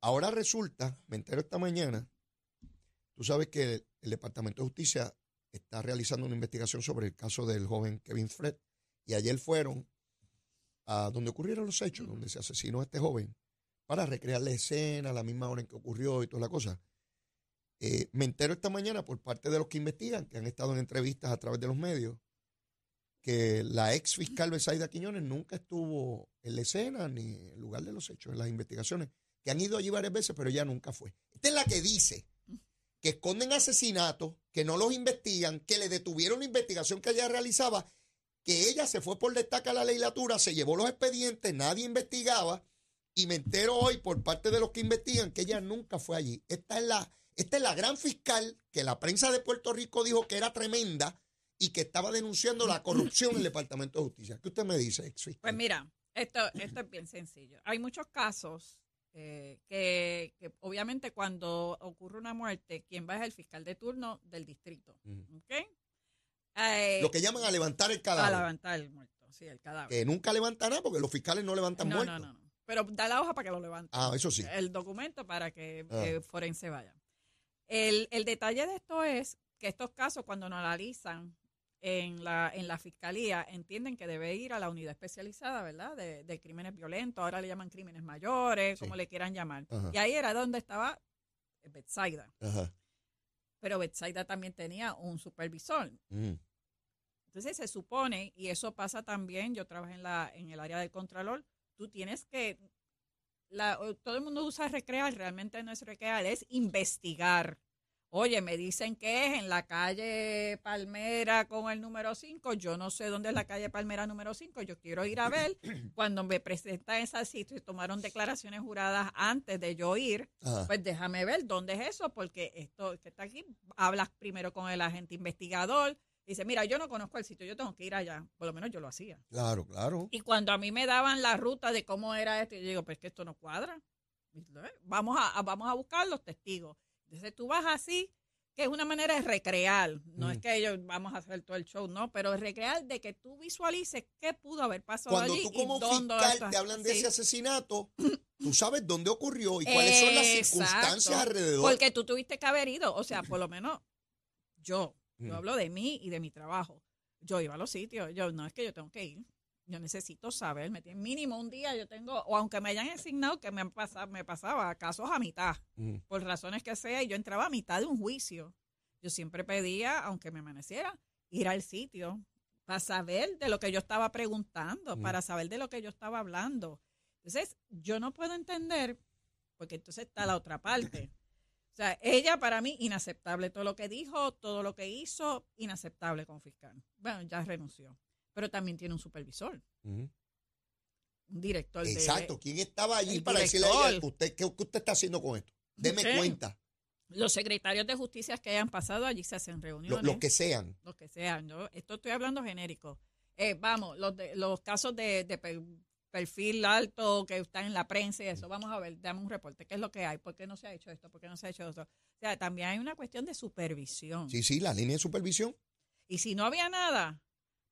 Ahora 0.07 0.31
resulta, 0.31 0.97
me 1.09 1.17
entero 1.17 1.41
esta 1.41 1.59
mañana, 1.59 2.09
tú 3.17 3.25
sabes 3.25 3.49
que 3.49 3.89
el 4.03 4.11
Departamento 4.11 4.63
de 4.63 4.69
Justicia 4.69 5.13
está 5.51 5.83
realizando 5.83 6.27
una 6.27 6.37
investigación 6.37 6.81
sobre 6.81 7.09
el 7.09 7.17
caso 7.17 7.45
del 7.45 7.67
joven 7.67 7.99
Kevin 7.99 8.29
Fred 8.29 8.55
y 9.05 9.15
ayer 9.15 9.37
fueron 9.37 9.91
a 10.85 11.11
donde 11.11 11.31
ocurrieron 11.31 11.67
los 11.67 11.83
hechos, 11.83 12.07
donde 12.07 12.29
se 12.29 12.39
asesinó 12.39 12.79
a 12.79 12.85
este 12.85 13.01
joven, 13.01 13.35
para 13.85 14.07
recrear 14.07 14.41
la 14.43 14.53
escena, 14.53 15.13
la 15.13 15.25
misma 15.25 15.49
hora 15.49 15.63
en 15.63 15.67
que 15.67 15.75
ocurrió 15.75 16.23
y 16.23 16.29
toda 16.29 16.43
la 16.43 16.49
cosa. 16.51 16.81
Eh, 17.81 18.09
me 18.13 18.27
entero 18.27 18.53
esta 18.53 18.71
mañana 18.71 19.05
por 19.05 19.21
parte 19.21 19.51
de 19.51 19.59
los 19.59 19.67
que 19.67 19.79
investigan, 19.79 20.27
que 20.27 20.39
han 20.39 20.47
estado 20.47 20.73
en 20.73 20.79
entrevistas 20.79 21.33
a 21.33 21.37
través 21.39 21.59
de 21.59 21.67
los 21.67 21.77
medios, 21.77 22.17
que 23.23 23.65
la 23.65 23.93
ex 23.97 24.15
fiscal 24.15 24.53
Besaida 24.53 24.87
Quiñones 24.87 25.25
nunca 25.25 25.57
estuvo 25.57 26.31
en 26.43 26.55
la 26.55 26.63
escena 26.63 27.09
ni 27.09 27.35
en 27.35 27.49
el 27.55 27.59
lugar 27.59 27.83
de 27.83 27.91
los 27.91 28.09
hechos, 28.09 28.33
en 28.33 28.39
las 28.39 28.49
investigaciones, 28.49 29.09
que 29.47 29.53
han 29.53 29.61
ido 29.61 29.79
allí 29.79 29.91
varias 29.91 30.13
veces, 30.13 30.35
pero 30.35 30.51
ella 30.51 30.65
nunca 30.65 30.93
fue. 30.93 31.15
Esta 31.33 31.47
es 31.47 31.55
la 31.55 31.65
que 31.65 31.81
dice 31.81 32.27
que 33.01 33.11
esconden 33.11 33.53
asesinatos, 33.53 34.35
que 34.51 34.65
no 34.65 34.77
los 34.77 34.93
investigan, 34.93 35.61
que 35.61 35.79
le 35.79 35.89
detuvieron 35.89 36.41
la 36.41 36.47
investigación 36.47 37.01
que 37.01 37.11
ella 37.11 37.29
realizaba, 37.29 37.87
que 38.43 38.69
ella 38.69 38.89
se 38.89 39.01
fue 39.01 39.21
por 39.21 39.33
destaca 39.35 39.71
a 39.71 39.75
la 39.75 39.85
legislatura, 39.85 40.41
se 40.41 40.53
llevó 40.53 40.75
los 40.75 40.89
expedientes, 40.89 41.55
nadie 41.55 41.85
investigaba, 41.85 42.65
y 43.15 43.29
me 43.29 43.37
entero 43.37 43.77
hoy 43.77 43.99
por 43.99 44.21
parte 44.25 44.51
de 44.51 44.59
los 44.59 44.73
que 44.73 44.81
investigan 44.81 45.31
que 45.31 45.43
ella 45.43 45.61
nunca 45.61 46.01
fue 46.01 46.17
allí. 46.17 46.43
Esta 46.49 46.79
es 46.79 46.85
la, 46.85 47.15
esta 47.37 47.57
es 47.59 47.63
la 47.63 47.77
gran 47.77 47.97
fiscal 47.97 48.59
que 48.73 48.83
la 48.83 48.99
prensa 48.99 49.31
de 49.31 49.39
Puerto 49.39 49.73
Rico 49.73 50.03
dijo 50.03 50.27
que 50.27 50.39
era 50.39 50.53
tremenda 50.53 51.23
y 51.57 51.69
que 51.69 51.83
estaba 51.83 52.11
denunciando 52.11 52.67
la 52.67 52.83
corrupción 52.83 53.31
en 53.31 53.37
el 53.37 53.43
Departamento 53.45 54.01
de 54.01 54.07
Justicia. 54.07 54.41
¿Qué 54.43 54.49
usted 54.49 54.65
me 54.65 54.77
dice, 54.77 55.07
ex 55.07 55.23
fiscal? 55.23 55.43
Pues 55.43 55.55
mira, 55.55 55.89
esto, 56.15 56.41
esto 56.55 56.81
es 56.81 56.91
bien 56.91 57.07
sencillo. 57.07 57.61
Hay 57.65 57.79
muchos 57.79 58.09
casos 58.09 58.81
eh, 59.19 59.59
que, 59.67 60.35
que 60.39 60.53
obviamente 60.61 61.11
cuando 61.13 61.79
ocurre 61.81 62.19
una 62.19 62.35
muerte, 62.35 62.85
quien 62.85 63.09
va 63.09 63.17
es 63.17 63.23
el 63.23 63.33
fiscal 63.33 63.65
de 63.65 63.75
turno 63.75 64.21
del 64.25 64.45
distrito. 64.45 64.95
Eh, 66.55 67.01
Lo 67.03 67.11
que 67.11 67.21
llaman 67.21 67.43
a 67.45 67.51
levantar 67.51 67.91
el 67.91 67.99
a 67.99 68.03
cadáver. 68.03 68.37
levantar 68.37 68.81
el 68.81 68.91
muerto, 68.91 69.27
sí, 69.31 69.47
el 69.47 69.61
cadáver. 69.61 69.89
Que 69.91 70.05
nunca 70.05 70.33
levantan 70.33 70.71
nada 70.71 70.83
porque 70.83 71.01
los 71.01 71.11
fiscales 71.11 71.45
no 71.45 71.55
levantan 71.55 71.89
no, 71.89 71.97
muertos. 71.97 72.21
no, 72.21 72.27
no, 72.27 72.33
no. 72.33 72.47
Pero 72.65 72.85
da 72.85 73.07
la 73.09 73.21
hoja 73.21 73.33
para 73.33 73.45
que 73.45 73.51
lo 73.53 73.61
levante. 73.61 73.91
Ah, 73.93 74.11
eso 74.15 74.31
sí. 74.31 74.45
El 74.53 74.73
documento 74.73 75.27
para 75.27 75.51
que 75.51 75.87
Ah. 75.91 76.07
eh, 76.07 76.21
forense 76.21 76.69
vaya. 76.71 76.95
El, 77.69 78.09
el 78.11 78.25
detalle 78.25 78.67
de 78.67 78.77
esto 78.77 79.05
es 79.05 79.39
que 79.59 79.69
estos 79.69 79.91
casos, 79.93 80.25
cuando 80.25 80.49
lo 80.49 80.57
analizan 80.57 81.37
en 81.89 82.25
la, 82.25 82.51
en 82.53 82.67
la 82.67 82.79
fiscalía, 82.79 83.47
entienden 83.49 83.97
que 83.97 84.09
debe 84.09 84.35
ir 84.35 84.53
a 84.53 84.59
la 84.59 84.69
unidad 84.69 84.91
especializada, 84.91 85.63
¿verdad? 85.63 85.97
De, 85.97 86.25
de 86.25 86.41
crímenes 86.41 86.75
violentos, 86.75 87.23
ahora 87.23 87.41
le 87.41 87.47
llaman 87.47 87.71
crímenes 87.71 88.03
mayores, 88.03 88.79
Sí. 88.81 88.85
como 88.85 88.97
le 88.97 89.07
quieran 89.07 89.33
llamar. 89.33 89.67
Ajá. 89.71 89.91
Y 89.95 89.99
ahí 89.99 90.13
era 90.13 90.35
donde 90.35 90.59
estaba 90.59 91.01
Betsaida. 91.63 92.33
Pero 93.61 93.79
Betsaida 93.79 94.25
también 94.25 94.53
tenía 94.53 94.95
un 94.95 95.19
supervisor. 95.21 95.93
Mm. 96.09 96.33
Entonces 97.27 97.57
se 97.57 97.69
supone, 97.69 98.33
y 98.35 98.49
eso 98.49 98.75
pasa 98.75 99.05
también, 99.05 99.55
yo 99.55 99.65
trabajé 99.67 99.95
en, 99.95 100.03
la, 100.03 100.31
en 100.35 100.51
el 100.51 100.59
área 100.59 100.79
del 100.79 100.91
Contralor, 100.91 101.45
tú 101.77 101.89
tienes 101.89 102.25
que, 102.27 102.59
la, 103.49 103.79
todo 104.03 104.17
el 104.17 104.23
mundo 104.23 104.45
usa 104.45 104.67
recrear, 104.69 105.15
realmente 105.15 105.63
no 105.63 105.71
es 105.71 105.83
recrear, 105.83 106.25
es 106.27 106.45
investigar. 106.49 107.59
Oye, 108.19 108.41
me 108.41 108.57
dicen 108.57 108.97
que 108.97 109.27
es 109.27 109.39
en 109.41 109.51
la 109.51 109.67
calle 109.67 110.59
Palmera 110.63 111.47
con 111.47 111.71
el 111.71 111.83
número 111.83 112.15
5, 112.15 112.55
yo 112.55 112.79
no 112.79 112.91
sé 112.91 113.09
dónde 113.09 113.29
es 113.29 113.35
la 113.35 113.45
calle 113.45 113.69
Palmera 113.69 114.07
número 114.07 114.33
5, 114.33 114.63
yo 114.63 114.79
quiero 114.79 115.05
ir 115.05 115.21
a 115.21 115.29
ver. 115.29 115.59
Cuando 115.95 116.25
me 116.25 116.41
presentan 116.41 117.03
ese 117.03 117.23
sitio 117.27 117.59
y 117.59 117.61
tomaron 117.61 118.01
declaraciones 118.01 118.61
juradas 118.61 119.11
antes 119.15 119.61
de 119.61 119.77
yo 119.77 119.99
ir, 119.99 120.31
Ajá. 120.41 120.67
pues 120.67 120.83
déjame 120.83 121.27
ver 121.27 121.45
dónde 121.45 121.75
es 121.75 121.89
eso, 121.89 122.09
porque 122.09 122.53
esto 122.57 122.99
que 123.03 123.11
está 123.11 123.25
aquí, 123.25 123.45
hablas 123.77 124.09
primero 124.19 124.51
con 124.51 124.71
el 124.71 124.81
agente 124.81 125.15
investigador, 125.15 125.95
dice, 126.25 126.47
mira, 126.47 126.65
yo 126.65 126.79
no 126.79 126.89
conozco 126.89 127.19
el 127.19 127.25
sitio, 127.27 127.47
yo 127.47 127.55
tengo 127.55 127.75
que 127.75 127.85
ir 127.85 127.95
allá, 127.95 128.27
por 128.39 128.47
lo 128.47 128.55
menos 128.55 128.71
yo 128.71 128.81
lo 128.81 128.89
hacía. 128.89 129.21
Claro, 129.29 129.67
claro. 129.67 130.09
Y 130.11 130.21
cuando 130.21 130.53
a 130.53 130.57
mí 130.59 130.73
me 130.73 130.87
daban 130.87 131.21
la 131.21 131.37
ruta 131.37 131.71
de 131.71 131.85
cómo 131.85 132.15
era 132.15 132.41
esto, 132.41 132.55
yo 132.55 132.63
digo, 132.63 132.83
pues 132.83 132.97
que 132.99 133.09
esto 133.09 133.27
no 133.27 133.35
cuadra. 133.35 133.79
Vamos 134.85 135.19
a, 135.21 135.39
a- 135.39 135.43
vamos 135.43 135.69
a 135.69 135.75
buscar 135.75 136.09
los 136.09 136.25
testigos. 136.25 136.79
Entonces 137.07 137.35
tú 137.35 137.47
vas 137.47 137.65
así, 137.67 138.11
que 138.55 138.63
es 138.63 138.69
una 138.69 138.85
manera 138.87 139.15
de 139.15 139.21
recrear, 139.21 140.01
no 140.07 140.29
Mm. 140.29 140.31
es 140.31 140.39
que 140.39 140.57
ellos 140.57 140.79
vamos 140.87 141.13
a 141.15 141.19
hacer 141.19 141.43
todo 141.43 141.57
el 141.59 141.65
show, 141.65 141.87
no, 141.89 142.11
pero 142.11 142.33
es 142.33 142.41
recrear 142.41 142.85
de 142.85 143.01
que 143.01 143.13
tú 143.13 143.37
visualices 143.37 144.05
qué 144.19 144.33
pudo 144.33 144.63
haber 144.63 144.83
pasado 144.83 145.15
Cuando 145.15 145.35
allí 145.35 145.43
tú 145.43 145.51
y 145.51 145.53
como 145.53 145.79
dónde 145.79 146.15
fiscal 146.15 146.51
te 146.51 146.57
hablan 146.57 146.83
de 146.83 146.93
Sí. 146.93 146.99
ese 146.99 147.07
asesinato, 147.09 147.91
tú 148.39 148.55
sabes 148.55 148.87
dónde 148.87 149.11
ocurrió 149.11 149.61
y 149.61 149.65
cuáles 149.67 150.01
son 150.01 150.15
las 150.15 150.25
Exacto. 150.27 150.47
circunstancias 150.67 151.15
alrededor. 151.21 151.71
Porque 151.71 151.91
tú 151.91 152.05
tuviste 152.05 152.39
que 152.39 152.47
haber 152.47 152.69
ido, 152.69 152.95
o 152.95 153.05
sea, 153.05 153.23
por 153.23 153.39
lo 153.39 153.47
menos 153.49 153.79
yo, 154.57 154.97
yo 155.19 155.33
Mm. 155.35 155.37
hablo 155.37 155.55
de 155.57 155.69
mí 155.71 156.01
y 156.03 156.09
de 156.11 156.21
mi 156.21 156.31
trabajo. 156.31 156.83
Yo 157.21 157.41
iba 157.41 157.55
a 157.55 157.59
los 157.59 157.71
sitios, 157.71 158.11
yo 158.15 158.33
no 158.33 158.47
es 158.47 158.53
que 158.53 158.65
yo 158.65 158.73
tengo 158.73 158.91
que 158.91 159.05
ir. 159.05 159.27
Yo 159.69 159.81
necesito 159.81 160.31
saber, 160.31 160.71
me 160.71 160.81
tienen 160.81 161.03
mínimo 161.03 161.39
un 161.39 161.51
día 161.51 161.75
yo 161.75 161.89
tengo, 161.89 162.15
o 162.23 162.37
aunque 162.37 162.61
me 162.61 162.71
hayan 162.71 162.89
asignado 162.89 163.41
que 163.41 163.51
me 163.51 163.61
han 163.61 163.71
pasado, 163.73 164.07
me 164.07 164.25
pasaba 164.25 164.73
casos 164.77 165.11
a 165.11 165.19
mitad, 165.19 165.57
Mm. 165.75 165.97
por 166.07 166.23
razones 166.23 166.63
que 166.63 166.77
sea, 166.77 167.03
y 167.03 167.09
yo 167.09 167.17
entraba 167.17 167.47
a 167.47 167.51
mitad 167.51 167.81
de 167.81 167.87
un 167.87 167.99
juicio. 167.99 168.55
Yo 169.03 169.11
siempre 169.11 169.43
pedía, 169.45 169.99
aunque 170.01 170.31
me 170.31 170.39
amaneciera, 170.39 170.97
ir 171.31 171.49
al 171.49 171.63
sitio 171.63 172.25
para 172.65 172.79
saber 172.81 173.39
de 173.39 173.49
lo 173.49 173.59
que 173.59 173.71
yo 173.73 173.79
estaba 173.81 174.11
preguntando, 174.13 174.97
Mm. 174.97 175.03
para 175.03 175.21
saber 175.21 175.49
de 175.49 175.59
lo 175.59 175.69
que 175.69 175.83
yo 175.83 175.89
estaba 175.89 176.21
hablando. 176.21 176.81
Entonces, 177.25 177.57
yo 177.69 177.99
no 177.99 178.13
puedo 178.13 178.35
entender, 178.35 178.99
porque 179.57 179.75
entonces 179.75 180.05
está 180.07 180.27
la 180.27 180.37
otra 180.37 180.63
parte. 180.63 181.11
O 181.73 181.77
sea, 181.77 181.99
ella 182.01 182.39
para 182.39 182.61
mí 182.61 182.77
inaceptable. 182.81 183.51
Todo 183.51 183.65
lo 183.65 183.75
que 183.77 183.89
dijo, 183.89 184.33
todo 184.33 184.63
lo 184.63 184.75
que 184.75 184.87
hizo, 184.89 185.45
inaceptable 185.57 186.25
con 186.25 186.41
fiscal. 186.41 186.81
Bueno, 186.99 187.23
ya 187.23 187.43
renunció. 187.43 187.99
Pero 188.37 188.51
también 188.51 188.77
tiene 188.77 188.93
un 188.93 189.01
supervisor, 189.01 189.63
Mm. 189.83 190.05
un 191.29 191.41
director 191.41 191.85
de... 191.87 191.93
Exacto. 191.93 192.39
¿Quién 192.39 192.59
estaba 192.59 192.99
allí 192.99 193.21
para 193.21 193.41
decirle 193.41 193.67
a 193.67 193.89
ella, 193.89 193.99
usted, 194.03 194.35
¿qué, 194.35 194.45
qué 194.55 194.63
usted 194.63 194.79
está 194.81 194.93
haciendo 194.93 195.23
con 195.23 195.39
esto? 195.39 195.53
Deme 195.75 196.03
Sí. 196.03 196.09
cuenta. 196.19 196.59
Los 197.09 197.33
secretarios 197.33 197.87
de 197.87 197.95
justicia 197.95 198.37
que 198.37 198.51
hayan 198.51 198.69
pasado 198.69 199.07
allí 199.07 199.25
se 199.25 199.37
hacen 199.37 199.63
reuniones. 199.63 200.03
Los 200.05 200.19
que 200.19 200.29
sean. 200.29 200.77
los 200.83 200.95
que 200.97 201.09
sean. 201.09 201.49
Yo, 201.49 201.69
esto 201.73 201.95
estoy 201.95 202.11
hablando 202.13 202.43
genérico. 202.43 202.99
Eh, 203.39 203.55
vamos, 203.55 203.97
los, 203.99 204.15
de, 204.17 204.37
los 204.37 204.61
casos 204.61 204.95
de, 204.95 205.25
de 205.25 205.39
per- 205.39 205.63
perfil 206.11 206.65
alto 206.67 207.25
que 207.27 207.39
están 207.39 207.65
en 207.65 207.73
la 207.75 207.87
prensa 207.89 208.23
y 208.25 208.27
eso, 208.29 208.49
vamos 208.49 208.71
a 208.71 208.79
ver, 208.81 209.01
dame 209.01 209.21
un 209.21 209.31
reporte, 209.31 209.67
¿qué 209.67 209.75
es 209.75 209.81
lo 209.81 209.91
que 209.91 210.05
hay? 210.05 210.19
¿Por 210.19 210.35
qué 210.35 210.47
no 210.47 210.57
se 210.57 210.67
ha 210.67 210.75
hecho 210.75 210.91
esto? 210.91 211.09
¿Por 211.11 211.21
qué 211.21 211.29
no 211.29 211.37
se 211.37 211.47
ha 211.47 211.51
hecho 211.51 211.67
esto? 211.69 211.83
O 211.83 212.19
sea, 212.21 212.37
también 212.37 212.69
hay 212.69 212.79
una 212.79 212.95
cuestión 212.97 213.25
de 213.25 213.35
supervisión. 213.35 214.29
Sí, 214.31 214.43
sí, 214.43 214.61
la 214.61 214.75
línea 214.75 214.95
de 214.95 214.99
supervisión. 215.01 215.57
Y 216.09 216.19
si 216.19 216.35
no 216.35 216.45
había 216.45 216.69
nada, 216.69 217.21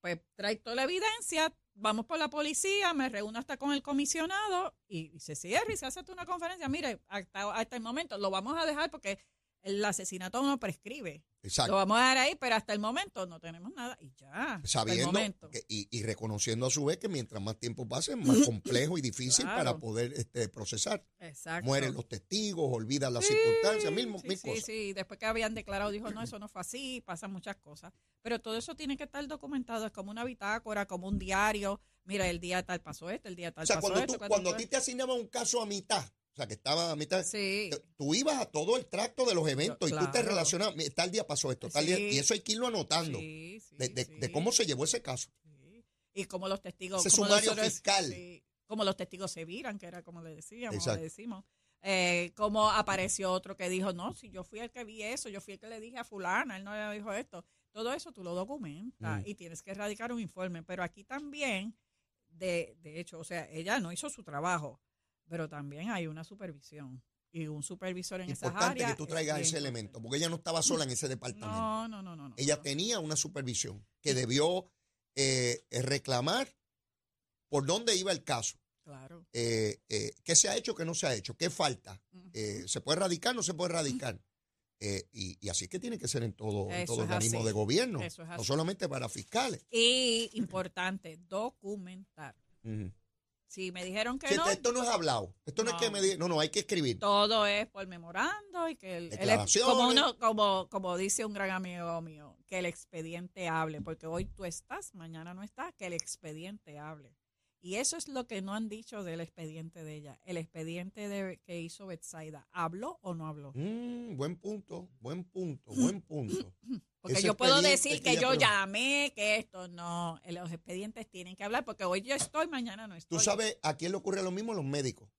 pues 0.04 0.20
trae 0.34 0.56
toda 0.56 0.76
la 0.76 0.82
evidencia, 0.82 1.50
vamos 1.72 2.04
por 2.04 2.18
la 2.18 2.28
policía, 2.28 2.92
me 2.92 3.08
reúno 3.08 3.38
hasta 3.38 3.56
con 3.56 3.72
el 3.72 3.82
comisionado 3.82 4.76
y, 4.86 5.10
y 5.16 5.20
se 5.20 5.34
cierra 5.34 5.72
y 5.72 5.78
se 5.78 5.86
hace 5.86 6.00
una 6.12 6.26
conferencia. 6.26 6.68
Mire, 6.68 7.00
hasta, 7.08 7.54
hasta 7.54 7.76
el 7.76 7.82
momento 7.82 8.18
lo 8.18 8.30
vamos 8.30 8.54
a 8.62 8.66
dejar 8.66 8.90
porque 8.90 9.18
el 9.62 9.82
asesinato 9.82 10.42
no 10.42 10.60
prescribe. 10.60 11.24
Lo 11.68 11.74
vamos 11.74 11.96
a 11.98 12.00
dejar 12.00 12.18
ahí, 12.18 12.36
pero 12.40 12.56
hasta 12.56 12.72
el 12.72 12.78
momento 12.78 13.26
no 13.26 13.38
tenemos 13.40 13.72
nada 13.74 13.96
y 14.00 14.12
ya. 14.16 14.60
Sabiendo 14.64 15.12
que- 15.50 15.64
y, 15.68 15.88
y 15.90 16.02
reconociendo 16.02 16.66
a 16.66 16.70
su 16.70 16.84
vez 16.84 16.96
que 16.98 17.08
mientras 17.08 17.42
más 17.42 17.58
tiempo 17.58 17.86
pase, 17.86 18.16
más 18.16 18.36
complejo 18.62 18.96
y 18.98 19.00
difícil 19.00 19.44
Claro. 19.44 19.58
para 19.58 19.78
poder 19.78 20.12
este, 20.14 20.48
procesar. 20.48 21.04
Exacto. 21.20 21.66
Mueren 21.66 21.92
los 21.94 22.08
testigos, 22.08 22.68
olvidan 22.72 23.12
las 23.12 23.24
Sí, 23.26 23.34
circunstancias, 23.34 23.92
mil, 23.92 24.06
sí, 24.20 24.28
mil 24.28 24.38
sí, 24.38 24.48
cosas. 24.48 24.64
sí. 24.64 24.92
Después 24.94 25.18
que 25.18 25.26
habían 25.26 25.54
declarado, 25.54 25.90
dijo, 25.90 26.10
no, 26.10 26.22
eso 26.22 26.38
no 26.38 26.48
fue 26.48 26.60
así, 26.62 27.02
pasan 27.04 27.32
muchas 27.32 27.56
cosas. 27.56 27.92
Pero 28.22 28.40
todo 28.40 28.56
eso 28.56 28.74
tiene 28.74 28.96
que 28.96 29.04
estar 29.04 29.26
documentado, 29.28 29.86
es 29.86 29.92
como 29.92 30.10
una 30.10 30.24
bitácora, 30.24 30.86
como 30.86 31.08
un 31.08 31.18
diario. 31.18 31.80
Mira, 32.04 32.28
el 32.28 32.38
día 32.40 32.62
tal 32.62 32.80
pasó 32.80 33.08
esto, 33.10 33.28
el 33.28 33.36
día 33.36 33.50
tal 33.52 33.64
O 33.64 33.66
sea, 33.66 33.76
pasó 33.76 33.88
cuando, 33.88 34.00
esto. 34.00 34.12
tú, 34.18 34.28
cuando 34.28 34.50
a 34.50 34.52
pasó 34.52 34.62
ti 34.64 34.70
te 34.70 34.76
asignaban 34.76 35.18
un 35.18 35.26
caso 35.28 35.60
a 35.62 35.66
mitad, 35.66 36.04
o 36.34 36.36
sea, 36.36 36.46
que 36.48 36.54
estaba 36.54 36.90
a 36.90 36.96
mitad, 36.96 37.22
Sí. 37.24 37.70
tú 37.96 38.12
ibas 38.14 38.40
a 38.40 38.46
todo 38.46 38.76
el 38.76 38.86
tracto 38.86 39.24
de 39.24 39.34
los 39.36 39.48
eventos 39.48 39.88
y 39.88 39.92
tú 39.94 40.10
te 40.10 40.22
"Mira, 40.24 40.90
tal 40.94 41.10
día 41.12 41.24
pasó 41.26 41.52
esto, 41.52 41.68
tal 41.70 41.86
día, 41.86 41.96
Sí. 41.96 42.08
y 42.12 42.18
eso 42.18 42.34
hay 42.34 42.40
que 42.40 42.52
irlo 42.52 42.66
anotando, 42.66 43.18
Sí, 43.20 43.60
sí, 43.60 43.76
de, 43.76 43.88
de- 43.88 44.32
cómo 44.32 44.50
se 44.50 44.66
llevó 44.66 44.82
ese 44.84 45.00
caso. 45.00 45.30
sí. 45.44 45.84
Y 46.12 46.24
como 46.26 46.48
los 46.48 46.60
testigos. 46.60 47.04
Ese 47.06 47.14
como 47.16 47.26
sumario 47.28 47.50
nosotros- 47.50 47.72
fiscal. 47.72 48.04
sí, 48.06 48.42
como 48.66 48.82
los 48.84 48.96
testigos 48.96 49.30
se 49.30 49.44
viran, 49.44 49.78
que 49.78 49.86
era 49.86 50.02
como 50.02 50.22
le 50.22 50.34
decíamos, 50.34 50.76
Exacto. 50.76 50.96
le 50.98 51.02
decimos. 51.04 51.44
Eh, 51.82 52.32
como 52.34 52.70
apareció 52.70 53.30
otro 53.30 53.56
que 53.56 53.68
dijo, 53.68 53.92
no, 53.92 54.14
si 54.14 54.30
yo 54.30 54.42
fui 54.42 54.58
el 54.58 54.70
que 54.70 54.84
vi 54.84 55.02
eso, 55.02 55.28
yo 55.28 55.40
fui 55.40 55.52
el 55.54 55.60
que 55.60 55.68
le 55.68 55.78
dije 55.80 55.98
a 55.98 56.04
fulana, 56.04 56.56
él 56.56 56.64
no 56.64 56.72
le 56.74 56.94
dijo 56.96 57.12
esto. 57.12 57.44
Todo 57.72 57.92
eso 57.92 58.10
tú 58.10 58.24
lo 58.24 58.34
documentas 58.34 59.22
Mm. 59.22 59.26
y 59.28 59.34
tienes 59.34 59.62
que 59.62 59.70
erradicar 59.72 60.10
un 60.12 60.20
informe. 60.20 60.62
Pero 60.62 60.82
aquí 60.82 61.04
también, 61.04 61.76
de, 62.28 62.76
de 62.80 62.98
hecho, 63.00 63.18
o 63.18 63.24
sea, 63.24 63.48
ella 63.50 63.78
no 63.80 63.92
hizo 63.92 64.08
su 64.10 64.22
trabajo, 64.24 64.80
pero 65.28 65.48
también 65.48 65.90
hay 65.90 66.06
una 66.06 66.24
supervisión. 66.24 67.02
y 67.32 67.48
un 67.48 67.64
supervisor 67.64 68.20
en 68.20 68.30
esas 68.30 68.50
Importante 68.50 68.84
áreas. 68.84 68.90
que 68.92 68.96
tú 68.96 69.02
es 69.04 69.08
traigas 69.10 69.40
ese 69.40 69.58
elemento, 69.58 70.00
porque 70.00 70.18
ella 70.18 70.28
no 70.28 70.36
estaba 70.36 70.62
sola 70.62 70.84
en 70.84 70.90
ese 70.90 71.08
departamento. 71.08 71.48
No, 71.48 71.88
no, 71.88 72.00
no, 72.00 72.14
no. 72.14 72.28
no, 72.28 72.34
ella 72.38 72.54
no. 72.56 72.62
tenía 72.62 73.00
una 73.00 73.16
supervisión 73.16 73.84
que 74.00 74.14
debió 74.14 74.70
eh, 75.16 75.64
reclamar 75.72 76.46
por 77.48 77.66
dónde 77.66 77.96
iba 77.96 78.12
el 78.12 78.22
caso, 78.22 78.56
Claro. 78.84 79.26
eh, 79.32 79.80
eh, 79.88 80.14
qué 80.22 80.36
se 80.36 80.48
ha 80.48 80.56
hecho, 80.56 80.76
qué 80.76 80.84
no 80.84 80.94
se 80.94 81.08
ha 81.08 81.14
hecho, 81.14 81.36
qué 81.36 81.50
falta, 81.50 82.00
se 82.66 82.80
puede 82.80 82.98
erradicar, 82.98 83.34
no 83.34 83.42
se 83.42 83.54
puede 83.54 83.70
erradicar. 83.70 84.20
Y, 85.12 85.38
y 85.40 85.48
así 85.48 85.66
que 85.66 85.80
tiene 85.80 85.98
que 85.98 86.06
ser 86.06 86.22
en 86.22 86.34
todo, 86.34 86.70
en 86.70 86.84
todo 86.86 87.02
es 87.02 87.10
organismo 87.10 87.38
así. 87.38 87.46
de 87.46 87.52
gobierno, 87.52 88.00
Eso 88.02 88.22
es 88.22 88.28
no 88.28 88.34
así. 88.34 88.44
solamente 88.44 88.88
para 88.88 89.08
fiscales. 89.08 89.66
Y 89.70 90.30
importante, 90.34 91.16
documentar. 91.26 92.36
Si 93.54 93.70
me 93.70 93.84
dijeron 93.84 94.18
que 94.18 94.26
Sí, 94.26 94.34
no, 94.36 94.50
esto 94.50 94.72
no 94.72 94.82
es 94.82 94.88
hablado, 94.88 95.32
esto 95.46 95.62
no, 95.62 95.70
es 95.70 95.76
que 95.76 95.88
me 95.88 96.02
digan, 96.02 96.18
no, 96.18 96.26
no, 96.26 96.40
hay 96.40 96.48
que 96.48 96.58
escribir. 96.58 96.98
todo 96.98 97.46
es 97.46 97.68
por 97.68 97.86
memorando 97.86 98.68
y 98.68 98.74
que 98.74 98.96
el, 98.96 99.12
el- 99.12 99.30
como 99.64 99.88
uno 99.90 100.18
como 100.18 100.68
como 100.68 100.96
dice 100.96 101.24
un 101.24 101.32
gran 101.34 101.50
amigo 101.50 102.00
mío 102.00 102.36
que 102.48 102.58
el 102.58 102.66
expediente 102.66 103.46
hable 103.46 103.80
porque 103.80 104.08
hoy 104.08 104.24
tú 104.24 104.44
estás 104.44 104.92
mañana 104.96 105.34
no 105.34 105.44
estás 105.44 105.72
que 105.74 105.86
el 105.86 105.92
expediente 105.92 106.80
hable. 106.80 107.14
Y 107.60 107.76
eso 107.76 107.96
es 107.96 108.08
lo 108.08 108.26
que 108.26 108.42
no 108.42 108.54
han 108.54 108.68
dicho 108.68 109.04
del 109.04 109.20
expediente 109.20 109.84
de 109.84 109.94
ella. 109.94 110.20
El 110.24 110.36
expediente 110.36 111.08
de, 111.08 111.38
que 111.46 111.60
hizo 111.60 111.86
Betsaida 111.86 112.48
habló 112.50 112.98
o 113.02 113.14
no 113.14 113.28
habló 113.28 113.52
Mm, 113.54 114.16
buen 114.16 114.34
punto, 114.36 114.88
buen 115.00 115.22
punto, 115.22 115.70
buen 115.72 116.02
punto. 116.02 116.52
porque 117.04 117.20
yo 117.20 117.36
puedo 117.36 117.60
decir 117.60 118.02
que 118.02 118.16
yo 118.16 118.32
llamé 118.32 119.12
que 119.14 119.36
esto 119.36 119.68
no 119.68 120.18
los 120.30 120.50
expedientes 120.50 121.06
tienen 121.06 121.36
que 121.36 121.44
hablar 121.44 121.62
porque 121.62 121.84
hoy 121.84 122.00
yo 122.00 122.14
estoy 122.14 122.48
mañana 122.48 122.86
no 122.86 122.94
estoy 122.96 123.18
Tú 123.18 123.22
sabes, 123.22 123.58
a 123.62 123.76
quién 123.76 123.92
le 123.92 123.98
ocurre 123.98 124.22
lo 124.22 124.30
mismo 124.30 124.54
los 124.54 124.64
médicos. 124.64 125.10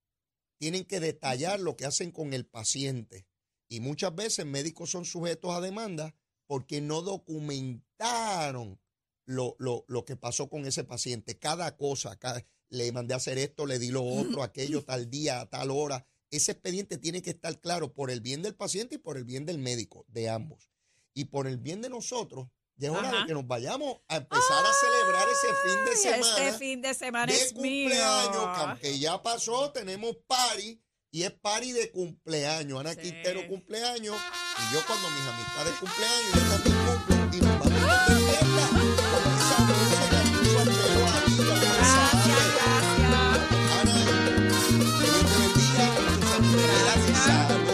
Tienen 0.58 0.84
que 0.86 1.00
detallar 1.00 1.60
lo 1.60 1.78
que 1.78 1.86
hacen 1.86 2.12
con 2.12 2.34
el 2.34 2.48
paciente. 2.48 3.28
Y 3.67 3.82
muchas 3.82 4.15
veces 4.15 4.48
médicos 4.48 4.89
son 4.89 5.06
sujetos 5.06 5.52
a 5.52 5.62
demanda 5.62 6.15
porque 6.48 6.82
no 6.82 7.04
documentaron 7.04 8.80
lo, 9.28 9.56
lo, 9.60 9.86
lo 9.88 10.06
que 10.06 10.15
pasó 10.15 10.50
con 10.50 10.65
ese 10.65 10.84
paciente. 10.86 11.38
Cada 11.38 11.78
cosa, 11.78 12.15
cada- 12.17 12.43
le 12.69 12.91
mandé 12.91 13.13
a 13.13 13.17
hacer 13.17 13.38
esto, 13.38 13.67
le 13.67 13.78
di 13.78 13.89
lo 13.91 14.04
otro, 14.04 14.41
aquello, 14.43 14.84
tal 14.84 15.08
día, 15.12 15.41
a 15.41 15.50
tal 15.52 15.69
hora. 15.69 16.08
Ese 16.32 16.54
expediente 16.54 16.98
tiene 16.98 17.21
que 17.21 17.30
estar 17.30 17.62
claro 17.62 17.93
por 17.93 18.10
el 18.10 18.21
bien 18.21 18.41
del 18.41 18.56
paciente 18.56 18.95
y 18.95 18.98
por 18.98 19.17
el 19.17 19.24
bien 19.24 19.45
del 19.45 19.60
médico, 19.60 20.04
de 20.08 20.30
ambos. 20.30 20.71
Y 21.15 21.25
por 21.25 21.47
el 21.47 21.58
bien 21.58 21.82
de 21.82 21.89
nosotros, 21.89 22.47
ya 22.75 22.89
es 22.89 22.95
hora 22.97 23.10
de 23.10 23.25
que 23.25 23.34
nos 23.34 23.47
vayamos 23.47 23.99
a 24.10 24.17
empezar 24.17 24.65
a 24.65 24.73
celebrar 24.73 25.25
ese 25.30 25.47
fin 25.63 25.86
de 25.86 25.91
Ay, 25.91 25.97
semana 25.97 26.45
este 26.45 26.58
fin 26.60 26.82
de 26.82 26.93
semana 26.93 27.25
de 27.32 27.41
es 27.41 27.56
mío 27.56 27.89
cumpleaños, 27.89 28.58
que 28.58 28.62
aunque 28.62 28.99
ya 28.99 29.21
pasó, 29.21 29.71
tenemos 29.71 30.17
party 30.28 30.82
y 31.12 31.23
es 31.23 31.32
party 31.32 31.71
de 31.71 31.89
cumpleaños. 31.91 32.78
Ana 32.82 32.93
Sí. 32.93 32.99
Quintero 32.99 33.47
cumpleaños 33.47 34.17
y 34.17 34.73
yo 34.73 34.86
cuando 34.86 35.10
mis 35.10 35.21
amistades 35.21 35.73
cumpleaños, 35.80 36.34
yo 36.34 36.41
también 36.51 36.75
cumplo 36.86 37.15
y 37.32 37.39
nos 37.41 37.60
vamos 37.60 37.82
a 37.82 38.10
de 38.10 38.15
fiesta 38.19 38.65
con 39.10 39.23
esa 39.39 39.58
música 39.63 40.08
que 40.12 40.19
puso 40.36 40.60
Achero 40.60 41.01
ahí, 41.08 41.32
ya 41.38 41.43
usted 41.54 41.71
gracias 41.78 42.12
Ana, 43.15 43.95
que 44.99 45.06
Dios 45.06 45.23
te 45.23 45.36
bendiga, 45.39 45.84
que 47.56 47.64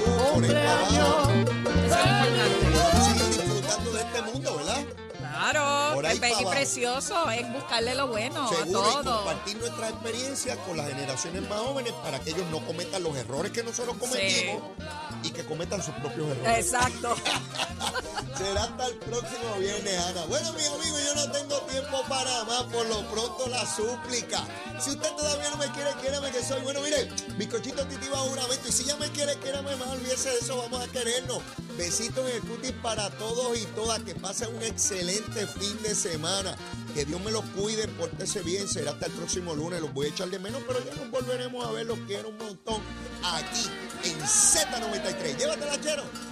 abajo. 6.19 6.49
precioso, 6.51 7.29
es 7.31 7.53
buscarle 7.53 7.95
lo 7.95 8.07
bueno 8.07 8.47
Seguro, 8.49 8.83
a 8.83 8.89
y 8.89 8.93
todo. 9.03 9.15
compartir 9.17 9.57
nuestras 9.57 9.89
experiencias 9.91 10.57
con 10.59 10.77
las 10.77 10.87
generaciones 10.89 11.49
más 11.49 11.59
jóvenes 11.59 11.93
para 12.03 12.19
que 12.19 12.31
ellos 12.31 12.45
no 12.51 12.59
cometan 12.65 13.03
los 13.03 13.15
errores 13.15 13.51
que 13.51 13.63
nosotros 13.63 13.95
cometimos 13.97 14.61
y 15.23 15.31
que 15.31 15.45
cometan 15.45 15.81
sus 15.83 15.93
propios 15.95 16.29
errores. 16.29 16.65
Exacto. 16.65 17.15
Será 18.37 18.63
hasta 18.63 18.87
el 18.87 18.95
próximo 18.97 19.57
viernes, 19.59 19.99
Ana. 19.99 20.25
Bueno, 20.25 20.53
mis 20.53 20.67
amigos, 20.67 21.03
yo 21.03 21.15
no 21.15 21.31
tengo 21.31 21.57
tiempo 21.61 22.03
para 22.07 22.43
más. 22.45 22.63
Por 22.63 22.87
lo 22.87 23.01
pronto, 23.09 23.47
la 23.49 23.65
súplica. 23.65 24.45
Si 24.79 24.91
usted 24.91 25.09
todavía 25.15 25.49
no 25.49 25.57
me 25.57 25.71
quiere, 25.71 25.91
quiérame 26.01 26.31
que 26.31 26.43
soy. 26.43 26.61
Bueno, 26.61 26.81
mire, 26.81 27.09
bizcochito 27.37 27.85
titi 27.87 28.07
va 28.07 28.19
a 28.19 28.21
juramento. 28.21 28.67
Y 28.67 28.71
si 28.71 28.85
ya 28.85 28.95
me 28.97 29.09
quiere, 29.09 29.35
quiérame 29.37 29.75
más. 29.75 29.89
Olvídese 29.89 30.29
de 30.29 30.39
eso, 30.39 30.57
vamos 30.57 30.81
a 30.81 30.91
querernos. 30.91 31.39
Besitos 31.77 32.29
en 32.29 32.35
el 32.35 32.41
cutis 32.41 32.71
para 32.81 33.09
todos 33.11 33.57
y 33.57 33.65
todas. 33.67 33.99
Que 34.03 34.15
pasen 34.15 34.55
un 34.55 34.63
excelente 34.63 35.45
fin 35.47 35.81
de 35.83 35.93
semana. 35.93 36.55
Que 36.95 37.05
Dios 37.05 37.21
me 37.21 37.31
los 37.31 37.43
cuide, 37.55 37.87
pórtese 37.89 38.41
bien. 38.41 38.67
Será 38.67 38.91
hasta 38.91 39.07
el 39.07 39.11
próximo 39.11 39.53
lunes. 39.55 39.81
Los 39.81 39.93
voy 39.93 40.07
a 40.07 40.09
echar 40.09 40.29
de 40.29 40.39
menos, 40.39 40.61
pero 40.65 40.83
ya 40.83 40.95
nos 40.95 41.11
volveremos 41.11 41.65
a 41.65 41.71
ver. 41.71 41.85
Los 41.85 41.99
quiero 42.07 42.29
un 42.29 42.37
montón 42.37 42.81
aquí 43.23 43.69
en 44.05 44.19
Z93. 44.19 45.37
Llévatela, 45.37 45.77
quiero. 45.79 46.30